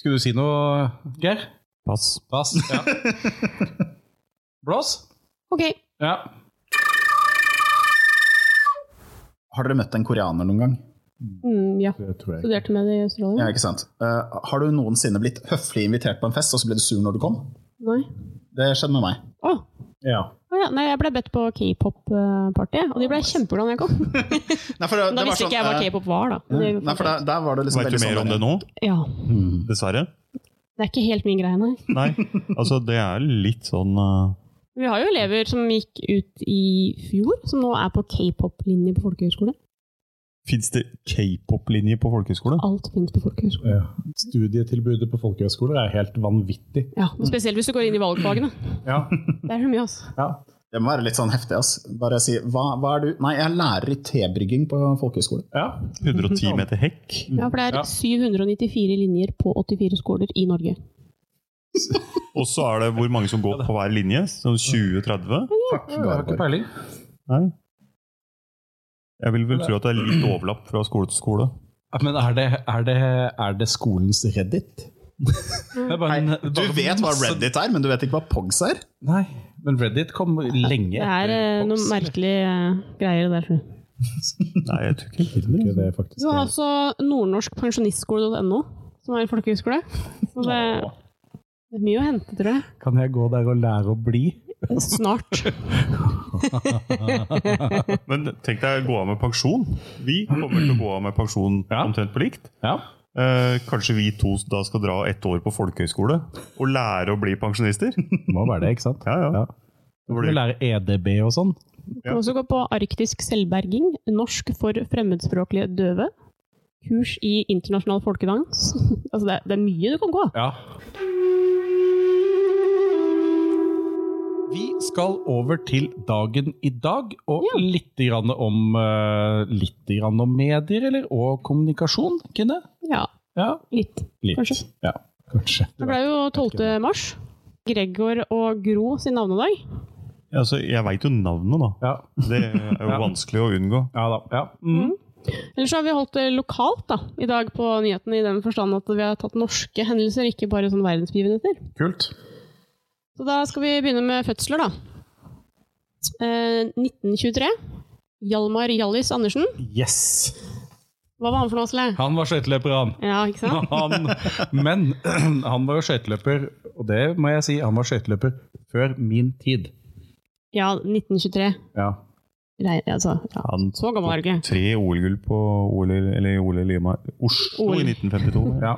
Skulle 0.00 0.18
du 0.18 0.24
si 0.26 0.32
noe, 0.36 0.90
Geir? 1.22 1.46
Pass. 1.86 2.16
Pass? 2.32 2.54
Ja. 2.72 2.82
Blås? 4.66 4.96
Ok, 5.54 5.62
Ja. 6.02 6.16
Har 9.54 9.68
dere 9.68 9.76
møtt 9.78 9.94
en 9.94 10.02
koreaner 10.06 10.46
noen 10.48 10.58
gang? 10.64 10.72
Mm, 11.20 11.80
ja. 11.82 11.92
Det 11.98 12.16
tror 12.20 12.36
jeg. 12.36 12.44
Studerte 12.44 12.74
med 12.74 12.88
det 12.90 12.96
i 13.00 13.26
Ja, 13.38 13.48
ikke 13.48 13.62
sant? 13.62 13.86
Uh, 14.02 14.40
har 14.50 14.62
du 14.64 14.70
noensinne 14.74 15.20
blitt 15.22 15.42
høflig 15.50 15.86
invitert 15.88 16.20
på 16.22 16.30
en 16.30 16.36
fest, 16.36 16.54
og 16.54 16.62
så 16.62 16.70
ble 16.70 16.78
du 16.78 16.84
sur 16.84 17.02
når 17.04 17.16
du 17.16 17.22
kom? 17.22 17.42
Nei. 17.84 18.00
Det 18.54 18.70
skjedde 18.78 18.94
med 18.96 19.06
meg. 19.08 19.22
Å, 19.44 19.58
Ja. 20.04 20.20
Oh, 20.52 20.58
ja. 20.60 20.68
Nei, 20.70 20.84
jeg 20.86 20.98
ble 21.00 21.10
bedt 21.16 21.30
på 21.34 21.44
k-pop-party, 21.56 22.82
og 22.92 23.00
de 23.02 23.08
ble 23.10 23.18
kjempeglade 23.26 23.66
når 23.66 23.72
jeg 23.74 23.80
kom. 23.80 23.94
Nei, 24.80 24.88
for 24.90 25.00
det, 25.00 25.06
Da 25.08 25.10
det 25.10 25.16
var 25.16 25.30
visste 25.30 25.40
sånn, 25.40 25.48
ikke 25.48 25.56
jeg 25.56 25.66
hva 25.66 25.72
eh, 25.72 25.86
k-pop 25.88 26.06
var, 26.06 26.34
da. 26.34 26.38
Det 26.52 26.68
Nei, 26.76 26.94
for 26.94 27.08
der, 27.08 27.24
der 27.30 27.40
var 27.46 27.58
det 27.58 27.64
liksom 27.66 27.82
Vet 27.82 27.96
du 27.96 27.98
mer 27.98 28.12
sånn 28.18 28.22
om 28.22 28.32
det 28.34 28.38
nå? 28.42 28.52
Ja, 28.84 28.98
Dessverre. 29.70 30.04
det 30.34 30.86
er 30.86 30.92
ikke 30.92 31.06
helt 31.08 31.26
min 31.26 31.40
greie, 31.42 31.58
nei. 31.58 31.72
Nei. 31.96 32.08
Altså, 32.58 32.78
det 32.84 33.00
er 33.00 33.24
litt 33.24 33.66
sånn 33.70 33.98
uh, 33.98 34.36
Vi 34.78 34.86
har 34.90 35.02
jo 35.02 35.10
elever 35.10 35.50
som 35.50 35.66
gikk 35.72 36.04
ut 36.04 36.46
i 36.46 36.62
fjor, 37.08 37.40
som 37.50 37.64
nå 37.64 37.74
er 37.80 37.90
på 37.96 38.04
k-pop-linje 38.14 38.94
på 38.98 39.08
folkehøyskole. 39.08 39.56
Fins 40.44 40.68
det 40.74 40.82
k-pop-linje 41.08 41.96
på 42.02 42.10
folkehøyskole? 42.12 42.58
Alt 42.66 42.90
finnes 42.92 43.12
på 43.14 43.22
folkehøyskole. 43.24 43.78
Ja. 43.78 44.10
Studietilbudet 44.26 45.08
på 45.12 45.20
folkehøyskoler 45.22 45.78
er 45.86 45.94
helt 45.94 46.18
vanvittig. 46.20 46.82
Ja, 47.00 47.06
Spesielt 47.24 47.56
hvis 47.56 47.70
du 47.70 47.72
går 47.76 47.86
inn 47.88 47.96
i 47.96 48.02
valgfagene. 48.02 48.50
Ja. 48.84 48.98
Det 49.08 49.54
er 49.56 49.64
mye, 49.64 49.86
altså. 49.86 50.10
ja. 50.18 50.28
Det 50.74 50.80
må 50.82 50.90
være 50.90 51.04
litt 51.06 51.14
sånn 51.14 51.30
heftig. 51.30 51.54
ass. 51.54 51.68
Bare 52.00 52.18
si 52.20 52.32
hva, 52.50 52.64
hva 52.82 52.96
er 52.96 53.04
du? 53.04 53.08
Nei, 53.22 53.36
jeg 53.38 53.44
er 53.46 53.52
lærer 53.60 53.92
i 53.92 53.96
tebrygging 54.08 54.64
på 54.68 54.80
folkehøyskole. 55.00 55.44
ja. 55.54 55.68
110 56.02 56.56
meter 56.58 56.80
hekk? 56.82 57.06
Ja, 57.30 57.46
For 57.46 57.60
det 57.62 57.68
er 57.70 57.86
794 57.88 58.98
linjer 58.98 59.32
på 59.38 59.54
84 59.54 60.00
skoler 60.02 60.34
i 60.34 60.44
Norge. 60.50 60.74
Og 62.38 62.46
så 62.50 62.66
er 62.72 62.84
det 62.84 62.92
hvor 62.98 63.08
mange 63.14 63.30
som 63.30 63.40
går 63.42 63.62
på 63.64 63.74
hver 63.78 63.94
linje? 63.94 64.24
Sånn 64.34 64.58
20-30? 64.58 65.46
Jeg 65.94 66.02
har 66.04 66.24
ikke 66.26 66.36
peiling. 66.42 66.66
Nei. 67.30 67.44
Jeg 69.24 69.32
vil 69.32 69.46
vel 69.48 69.60
tro 69.64 69.76
at 69.78 69.86
det 69.86 69.92
er 69.94 70.00
litt 70.04 70.24
overlapp 70.28 70.66
fra 70.68 70.82
skole 70.84 71.08
til 71.08 71.16
skole. 71.20 71.46
Men 72.02 72.16
er 72.18 72.34
det, 72.36 72.44
er 72.68 72.82
det, 72.86 72.96
er 73.46 73.54
det 73.60 73.68
skolens 73.70 74.24
Reddit? 74.36 74.90
Det 75.74 75.92
er 75.94 75.98
bare 76.00 76.16
en- 76.18 76.52
Du 76.54 76.60
vet 76.74 76.98
hva 77.00 77.12
Reddit 77.14 77.54
er, 77.56 77.68
men 77.70 77.82
du 77.84 77.86
vet 77.88 78.02
ikke 78.02 78.16
hva 78.18 78.24
Pogs 78.28 78.58
er? 78.66 78.80
Nei, 79.06 79.22
men 79.64 79.78
Reddit 79.78 80.10
kom 80.16 80.34
lenge 80.42 80.98
Det 80.98 81.06
er 81.06 81.30
eh, 81.30 81.44
etter 81.60 81.68
noen 81.70 81.84
merkelige 81.92 82.48
eh, 82.50 82.80
greier 82.98 83.30
der. 83.30 83.46
Nei, 84.68 84.80
jeg 84.88 84.96
tror 84.98 85.12
ikke 85.14 85.22
Jeg 85.22 85.44
ikke 85.62 85.76
det 85.78 85.86
er 85.86 85.94
faktisk 85.94 86.18
Du 86.18 86.26
har 86.32 86.40
altså 86.42 86.66
nordnorskpensjonistskole.no, 86.98 88.58
som 89.06 89.14
er 89.16 89.22
en 89.24 89.30
folkehøyskole. 89.30 89.78
Så 90.34 90.44
det, 90.50 90.60
det 91.70 91.78
er 91.78 91.84
mye 91.86 92.00
å 92.02 92.06
hente, 92.10 92.36
tror 92.40 92.50
jeg. 92.56 92.64
Kan 92.82 92.98
jeg 93.00 93.14
gå 93.14 93.28
der 93.32 93.48
og 93.54 93.62
lære 93.62 93.94
å 93.94 93.96
bli? 94.10 94.24
Snart. 94.80 95.44
Men 98.10 98.28
tenk 98.44 98.60
deg 98.62 98.82
å 98.82 98.86
gå 98.88 98.96
av 99.00 99.06
med 99.12 99.20
pensjon. 99.22 99.64
Vi 100.06 100.24
kommer 100.28 100.50
til 100.54 100.72
å 100.74 100.78
gå 100.80 100.90
av 100.96 101.02
med 101.06 101.14
pensjon 101.16 101.62
Ja. 101.70 101.84
omtrent 101.86 102.12
på 102.14 102.22
likt. 102.24 102.50
Ja. 102.64 102.74
Eh, 103.14 103.60
kanskje 103.68 103.94
vi 103.94 104.08
to 104.18 104.34
da 104.50 104.64
skal 104.66 104.82
dra 104.82 104.96
ett 105.06 105.22
år 105.26 105.38
på 105.44 105.52
folkehøyskole 105.54 106.16
og 106.58 106.66
lære 106.66 107.14
å 107.14 107.20
bli 107.20 107.36
pensjonister? 107.38 107.94
Må 108.26 108.46
være 108.50 108.66
det, 108.66 108.72
ikke 108.74 108.88
sant? 108.88 109.04
Ja, 109.06 109.18
ja. 109.22 109.30
Ja. 109.42 109.46
Du 110.08 110.14
må 110.18 110.24
lære 110.26 110.58
EDB 110.60 111.08
og 111.24 111.30
sånn. 111.32 111.54
Du 111.84 112.00
kan 112.04 112.18
også 112.18 112.34
gå 112.34 112.42
på 112.48 112.64
arktisk 112.74 113.22
selvberging, 113.24 113.94
norsk 114.10 114.50
for 114.58 114.72
fremmedspråklige 114.90 115.70
døve. 115.76 116.08
Kurs 116.84 117.14
i 117.24 117.44
internasjonal 117.48 118.02
folkedans. 118.04 118.74
altså 119.12 119.24
det, 119.28 119.34
er- 119.38 119.44
det 119.48 119.54
er 119.56 119.62
mye 119.62 119.94
du 119.94 119.98
kan 120.02 120.12
gå. 120.12 120.24
Ja. 120.36 120.50
Vi 124.52 124.64
skal 124.84 125.16
over 125.30 125.56
til 125.66 125.88
dagen 126.08 126.52
i 126.62 126.70
dag, 126.70 127.14
og 127.28 127.44
Ja. 127.46 127.58
litt, 127.60 127.94
grann 127.96 128.30
om, 128.30 128.76
eh, 128.76 129.44
litt 129.50 129.86
grann 129.88 130.20
om 130.20 130.36
medier 130.36 130.86
eller, 130.86 131.06
og 131.10 131.42
kommunikasjon. 131.42 132.20
Kine? 132.34 132.60
Ja, 132.88 133.06
Ja, 133.36 133.58
litt. 133.72 134.04
litt. 134.22 134.36
Kanskje. 134.38 134.64
Ja, 134.82 134.92
kanskje. 135.32 135.66
Det 135.78 135.86
ble 135.88 136.04
jo 136.04 136.30
12. 136.30 136.78
mars. 136.80 137.16
Gregor 137.66 138.24
og 138.30 138.62
Gro 138.62 138.96
sin 138.98 139.14
navnedag. 139.14 139.56
Ja, 140.32 140.38
altså, 140.40 140.60
jeg 140.60 140.84
veit 140.84 141.02
jo 141.02 141.08
navnet, 141.10 141.58
da. 141.58 141.70
Ja, 141.82 141.96
Det 142.16 142.42
er 142.44 142.76
jo 142.78 142.88
Ja. 142.90 142.98
vanskelig 142.98 143.40
å 143.40 143.50
unngå. 143.58 143.88
ja 143.94 144.08
da. 144.08 144.20
Ja. 144.30 144.48
Mm. 144.62 144.92
Ellers 145.56 145.72
har 145.72 145.82
vi 145.82 145.88
holdt 145.90 146.12
det 146.12 146.32
lokalt 146.34 146.86
da, 146.86 146.98
i 147.18 147.24
dag 147.26 147.46
på 147.54 147.80
nyhetene, 147.82 148.18
i 148.18 148.22
den 148.22 148.42
forstand 148.42 148.74
at 148.74 148.84
vi 148.86 149.00
har 149.00 149.16
tatt 149.16 149.32
norske 149.34 149.82
hendelser, 149.86 150.28
ikke 150.30 150.48
bare 150.50 150.68
sånn 150.70 150.82
verdensbegivenheter. 150.84 151.56
Kult. 151.78 152.12
Så 153.14 153.26
da 153.28 153.38
skal 153.46 153.62
vi 153.62 153.72
begynne 153.84 154.02
med 154.02 154.26
fødsler, 154.26 154.58
da. 154.64 154.70
Eh, 156.20 156.66
1923. 156.74 157.48
Hjalmar 158.24 158.72
Hjallis 158.72 159.12
Andersen. 159.14 159.44
Yes! 159.76 160.32
Hva 161.20 161.30
var 161.30 161.44
han 161.44 161.50
for 161.52 161.60
noe, 161.60 161.68
Asle? 161.68 161.84
Han 161.98 162.16
var 162.18 162.26
skøyteløper, 162.28 162.72
han. 162.74 162.94
Ja, 163.04 163.20
ikke 163.30 163.44
sant? 163.44 163.70
han. 163.72 164.08
Men 164.56 164.86
han 165.52 165.68
var 165.68 165.78
jo 165.78 165.84
skøyteløper, 165.86 166.48
og 166.74 166.88
det 166.90 167.02
må 167.20 167.30
jeg 167.36 167.46
si, 167.46 167.58
han 167.62 167.76
var 167.78 167.86
skøyteløper 167.88 168.34
før 168.74 168.96
min 168.98 169.30
tid. 169.44 169.70
Ja, 170.54 170.72
1923. 170.80 171.52
Ja. 171.78 171.92
Nei, 172.64 172.80
altså, 172.86 173.16
ja. 173.34 173.40
Han 173.50 173.70
Så 173.74 173.90
gammel 173.94 174.10
er 174.12 174.20
du 174.22 174.28
ikke. 174.28 174.40
Tre 174.46 174.64
OL-gull 174.78 175.16
på 175.22 175.38
OL, 175.74 175.90
eller 175.90 176.36
OL 176.42 176.60
Lima 176.66 176.96
Oslo 177.18 177.70
OL. 177.70 177.80
i 177.82 177.94
1952. 177.94 178.44
Ja. 178.66 178.74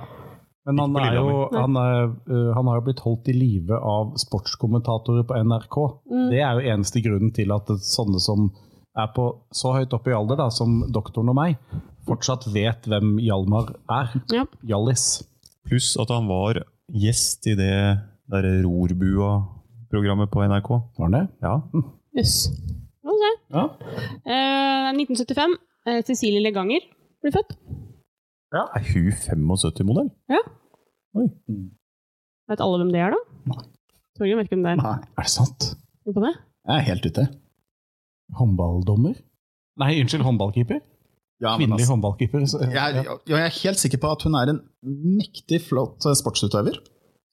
Men 0.66 0.81
han, 0.83 0.96
er 0.98 1.14
jo, 1.14 1.35
han, 1.55 1.76
er, 1.79 2.09
uh, 2.26 2.52
han 2.57 2.66
har 2.66 2.81
jo 2.81 2.87
blitt 2.88 3.02
holdt 3.05 3.29
i 3.31 3.35
live 3.37 3.76
av 3.79 4.16
sportskommentatorer 4.18 5.26
på 5.29 5.37
NRK. 5.46 5.76
Mm. 6.11 6.24
Det 6.33 6.40
er 6.42 6.59
jo 6.59 6.72
eneste 6.74 7.02
grunnen 7.05 7.31
til 7.37 7.55
at 7.55 7.70
sånne 7.87 8.22
som 8.22 8.48
er 8.96 9.12
på 9.14 9.29
så 9.55 9.74
høyt 9.76 9.94
oppe 9.94 10.11
i 10.11 10.16
alder 10.16 10.40
da, 10.40 10.48
som 10.50 10.81
doktoren 10.92 11.31
og 11.31 11.37
meg, 11.38 11.61
fortsatt 12.09 12.48
vet 12.55 12.88
hvem 12.88 13.16
Hjalmar 13.22 13.74
er. 13.92 14.16
Ja. 14.33 14.46
Hjallis. 14.66 15.07
Pluss 15.66 15.92
at 16.00 16.11
han 16.14 16.26
var 16.31 16.64
gjest 16.94 17.46
i 17.50 17.57
det 17.59 17.76
derre 18.31 18.57
Rorbua-programmet 18.64 20.33
på 20.33 20.42
NRK. 20.46 20.72
Var 20.98 21.07
han 21.07 21.18
det? 21.18 21.24
Ja. 21.44 21.61
Jøss. 21.70 21.76
Mm. 21.76 21.92
Yes. 22.16 22.37
Okay. 23.07 23.35
Ja. 23.55 23.64
Uh, 24.26 24.90
1975. 24.96 25.59
Uh, 25.87 26.00
Cecilie 26.07 26.42
Leganger 26.42 26.88
blir 27.22 27.35
født. 27.37 27.55
Er 28.54 28.85
hun 28.92 29.09
75-modell? 29.12 30.11
Ja 30.30 30.42
Vet 32.46 32.61
alle 32.62 32.78
hvem 32.78 32.92
det 32.94 33.00
er, 33.02 33.14
da? 33.16 33.20
Nei. 33.50 33.62
Tror 34.16 34.28
ikke 34.30 34.52
hvem 34.54 34.62
det 34.64 34.72
er. 34.74 34.80
Nei, 34.80 34.92
Er 35.18 35.26
det 35.26 35.32
sant? 35.32 35.70
På 36.06 36.22
det. 36.22 36.35
jeg 36.68 36.76
er 36.78 36.85
helt 36.90 37.06
ute. 37.11 37.24
Håndballdommer? 38.38 39.16
Nei, 39.82 39.90
unnskyld, 40.00 40.22
håndballkeeper? 40.26 40.78
Ja, 41.42 41.50
men 41.59 41.66
Kvinnelig 41.66 41.82
altså, 41.85 41.92
håndballkeeper. 41.96 42.44
så- 42.48 42.61
jeg, 42.70 43.04
ja, 43.04 43.16
jeg 43.28 43.40
er 43.44 43.56
helt 43.62 43.78
sikker 43.82 43.98
på 44.00 44.11
at 44.14 44.22
hun 44.24 44.35
er 44.38 44.48
en 44.54 44.61
mektig 45.18 45.61
flott 45.66 46.06
eh, 46.06 46.14
sportsutøver. 46.16 46.78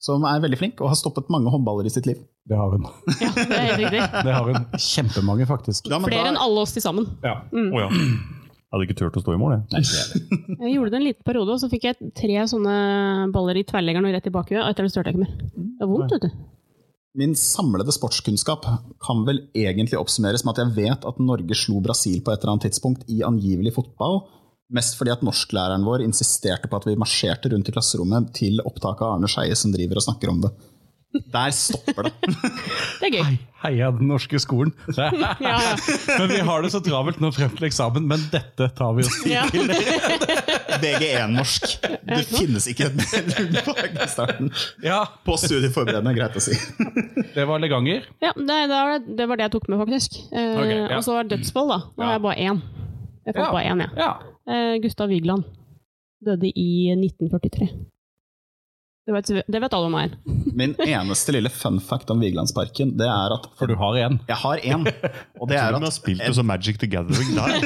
Som 0.04 0.24
er 0.28 0.40
veldig 0.42 0.58
flink 0.60 0.80
og 0.84 0.90
har 0.90 0.98
stoppet 1.00 1.30
mange 1.32 1.48
håndballer 1.48 1.86
i 1.86 1.92
sitt 1.94 2.04
liv. 2.06 2.18
Det 2.46 2.56
har 2.58 2.68
hun. 2.74 2.82
Ja, 3.22 3.30
det 3.78 3.86
er. 3.94 4.22
Det 4.26 4.34
har 4.34 4.44
hun 4.44 4.66
kjempemange, 4.76 5.46
faktisk. 5.48 5.86
Ja, 5.88 5.96
Flere 6.02 6.24
da- 6.26 6.30
enn 6.34 6.36
alle 6.36 6.60
oss 6.60 6.74
til 6.76 6.82
sammen. 6.84 7.06
Ja. 7.24 7.38
Å 7.54 7.80
ja. 7.80 7.88
Jeg 8.74 8.80
hadde 8.80 8.86
ikke 8.88 8.98
turt 8.98 9.16
å 9.20 9.20
stå 9.22 9.34
i 9.36 9.38
mål, 9.38 9.52
jeg. 9.70 9.84
Jeg 10.64 10.72
gjorde 10.72 10.90
det 10.90 10.98
en 10.98 11.04
liten 11.06 11.26
periode, 11.28 11.54
og 11.54 11.60
så 11.62 11.68
fikk 11.70 11.84
jeg 11.86 12.08
tre 12.18 12.40
sånne 12.50 12.72
baller 13.30 13.60
i 13.60 13.62
tverrleggeren 13.68 14.08
og 14.08 14.16
rett 14.16 14.26
i 14.26 14.32
bakhuet, 14.34 14.64
og 14.64 14.66
etter 14.72 14.88
det 14.88 14.90
størte 14.90 15.12
jeg 15.12 15.14
ikke 15.14 15.22
mer. 15.22 15.36
Det 15.54 15.84
var 15.84 15.90
vondt, 15.92 16.14
vet 16.16 16.24
du. 16.26 16.40
Min 17.22 17.36
samlede 17.38 17.94
sportskunnskap 17.94 18.66
kan 19.06 19.22
vel 19.28 19.44
egentlig 19.54 20.00
oppsummeres 20.00 20.42
med 20.42 20.56
at 20.56 20.64
jeg 20.64 20.74
vet 20.80 21.06
at 21.06 21.22
Norge 21.22 21.54
slo 21.60 21.78
Brasil 21.84 22.18
på 22.26 22.34
et 22.34 22.42
eller 22.42 22.56
annet 22.56 22.66
tidspunkt 22.66 23.06
i 23.06 23.20
angivelig 23.22 23.76
fotball. 23.76 24.24
Mest 24.74 24.98
fordi 24.98 25.14
at 25.14 25.22
norsklæreren 25.22 25.86
vår 25.86 26.02
insisterte 26.02 26.66
på 26.66 26.80
at 26.80 26.88
vi 26.90 26.98
marsjerte 26.98 27.52
rundt 27.54 27.70
i 27.70 27.76
klasserommet 27.76 28.34
til 28.34 28.58
opptaket 28.64 29.06
av 29.06 29.20
Arne 29.20 29.30
Skeie 29.30 29.54
som 29.54 29.70
driver 29.70 30.02
og 30.02 30.08
snakker 30.08 30.34
om 30.34 30.42
det. 30.42 30.50
Der 31.14 31.50
stopper 31.54 32.08
det. 32.08 32.12
Det 33.00 33.06
er 33.08 33.12
gøy. 33.14 33.22
Hei, 33.24 33.36
heia 33.64 33.90
den 33.94 34.08
norske 34.10 34.38
skolen. 34.42 34.72
Ja, 34.98 35.10
ja. 35.40 35.76
Men 36.18 36.28
vi 36.32 36.40
har 36.48 36.62
det 36.64 36.70
så 36.74 36.80
travelt 36.84 37.20
nå 37.22 37.30
frem 37.36 37.52
til 37.54 37.68
eksamen, 37.68 38.06
men 38.10 38.24
dette 38.32 38.66
tar 38.76 38.96
vi 38.96 39.04
oss 39.06 39.20
tid 39.22 39.32
Ja. 39.32 39.44
til. 39.52 39.70
VG1-norsk. 40.84 41.66
Det 42.08 42.20
finnes 42.28 42.66
ikke 42.72 42.88
et 42.90 42.96
bedre 42.98 43.62
fag 43.66 43.94
i 43.94 44.08
starten. 44.10 44.50
Ja, 44.84 45.00
På 45.26 45.36
studieforberedende, 45.40 46.14
greit 46.18 46.36
å 46.38 46.42
si. 46.42 46.56
det 47.34 47.46
var 47.48 47.62
Leganger. 47.62 48.08
ja 48.24 48.32
det, 48.36 48.44
det, 48.46 48.74
var 48.74 48.92
det, 48.98 49.16
det 49.20 49.28
var 49.30 49.38
det 49.40 49.46
jeg 49.48 49.54
tok 49.56 49.68
med, 49.70 49.80
faktisk. 49.84 50.18
Eh, 50.32 50.50
okay, 50.58 50.78
ja. 50.82 50.90
Og 50.98 51.06
så 51.06 51.14
var 51.16 51.26
det 51.28 51.38
dødsfall, 51.38 51.70
da. 51.70 51.78
Nå 51.94 52.08
har 52.08 52.16
jeg 52.18 52.24
bare 52.26 52.48
én. 52.50 52.62
Jeg 53.24 53.36
fant 53.38 53.44
Ja. 53.46 53.52
bare 53.54 53.66
én, 53.70 53.84
jeg. 53.86 53.90
Ja. 54.02 54.10
Eh, 54.50 54.74
Gustav 54.84 55.08
Vigeland 55.14 55.46
døde 56.24 56.50
i 56.50 56.68
1943. 56.96 57.70
Det 59.04 59.12
vet, 59.12 59.30
det 59.52 59.60
vet 59.60 59.74
alle 59.76 59.88
om 59.90 59.92
meg. 59.92 60.12
Min 60.56 60.72
eneste 60.80 61.34
lille 61.34 61.50
fun 61.52 61.76
fact 61.84 62.08
om 62.08 62.22
Vigelandsparken, 62.24 62.94
det 62.96 63.04
er 63.04 63.34
at 63.34 63.50
For 63.58 63.68
du 63.68 63.74
har 63.76 63.98
én. 64.00 64.14
Jeg 64.30 64.38
har 64.40 64.62
én, 64.64 64.86
og 65.36 65.50
det 65.50 65.58
er 65.60 65.74
at, 65.76 65.82
du 65.82 65.84
har 65.84 65.92
spilt 65.92 66.22
det 66.24 66.30
som 66.38 66.48
Magic 66.48 66.78
the 66.80 66.88
Gathering 66.88 67.34
der? 67.36 67.58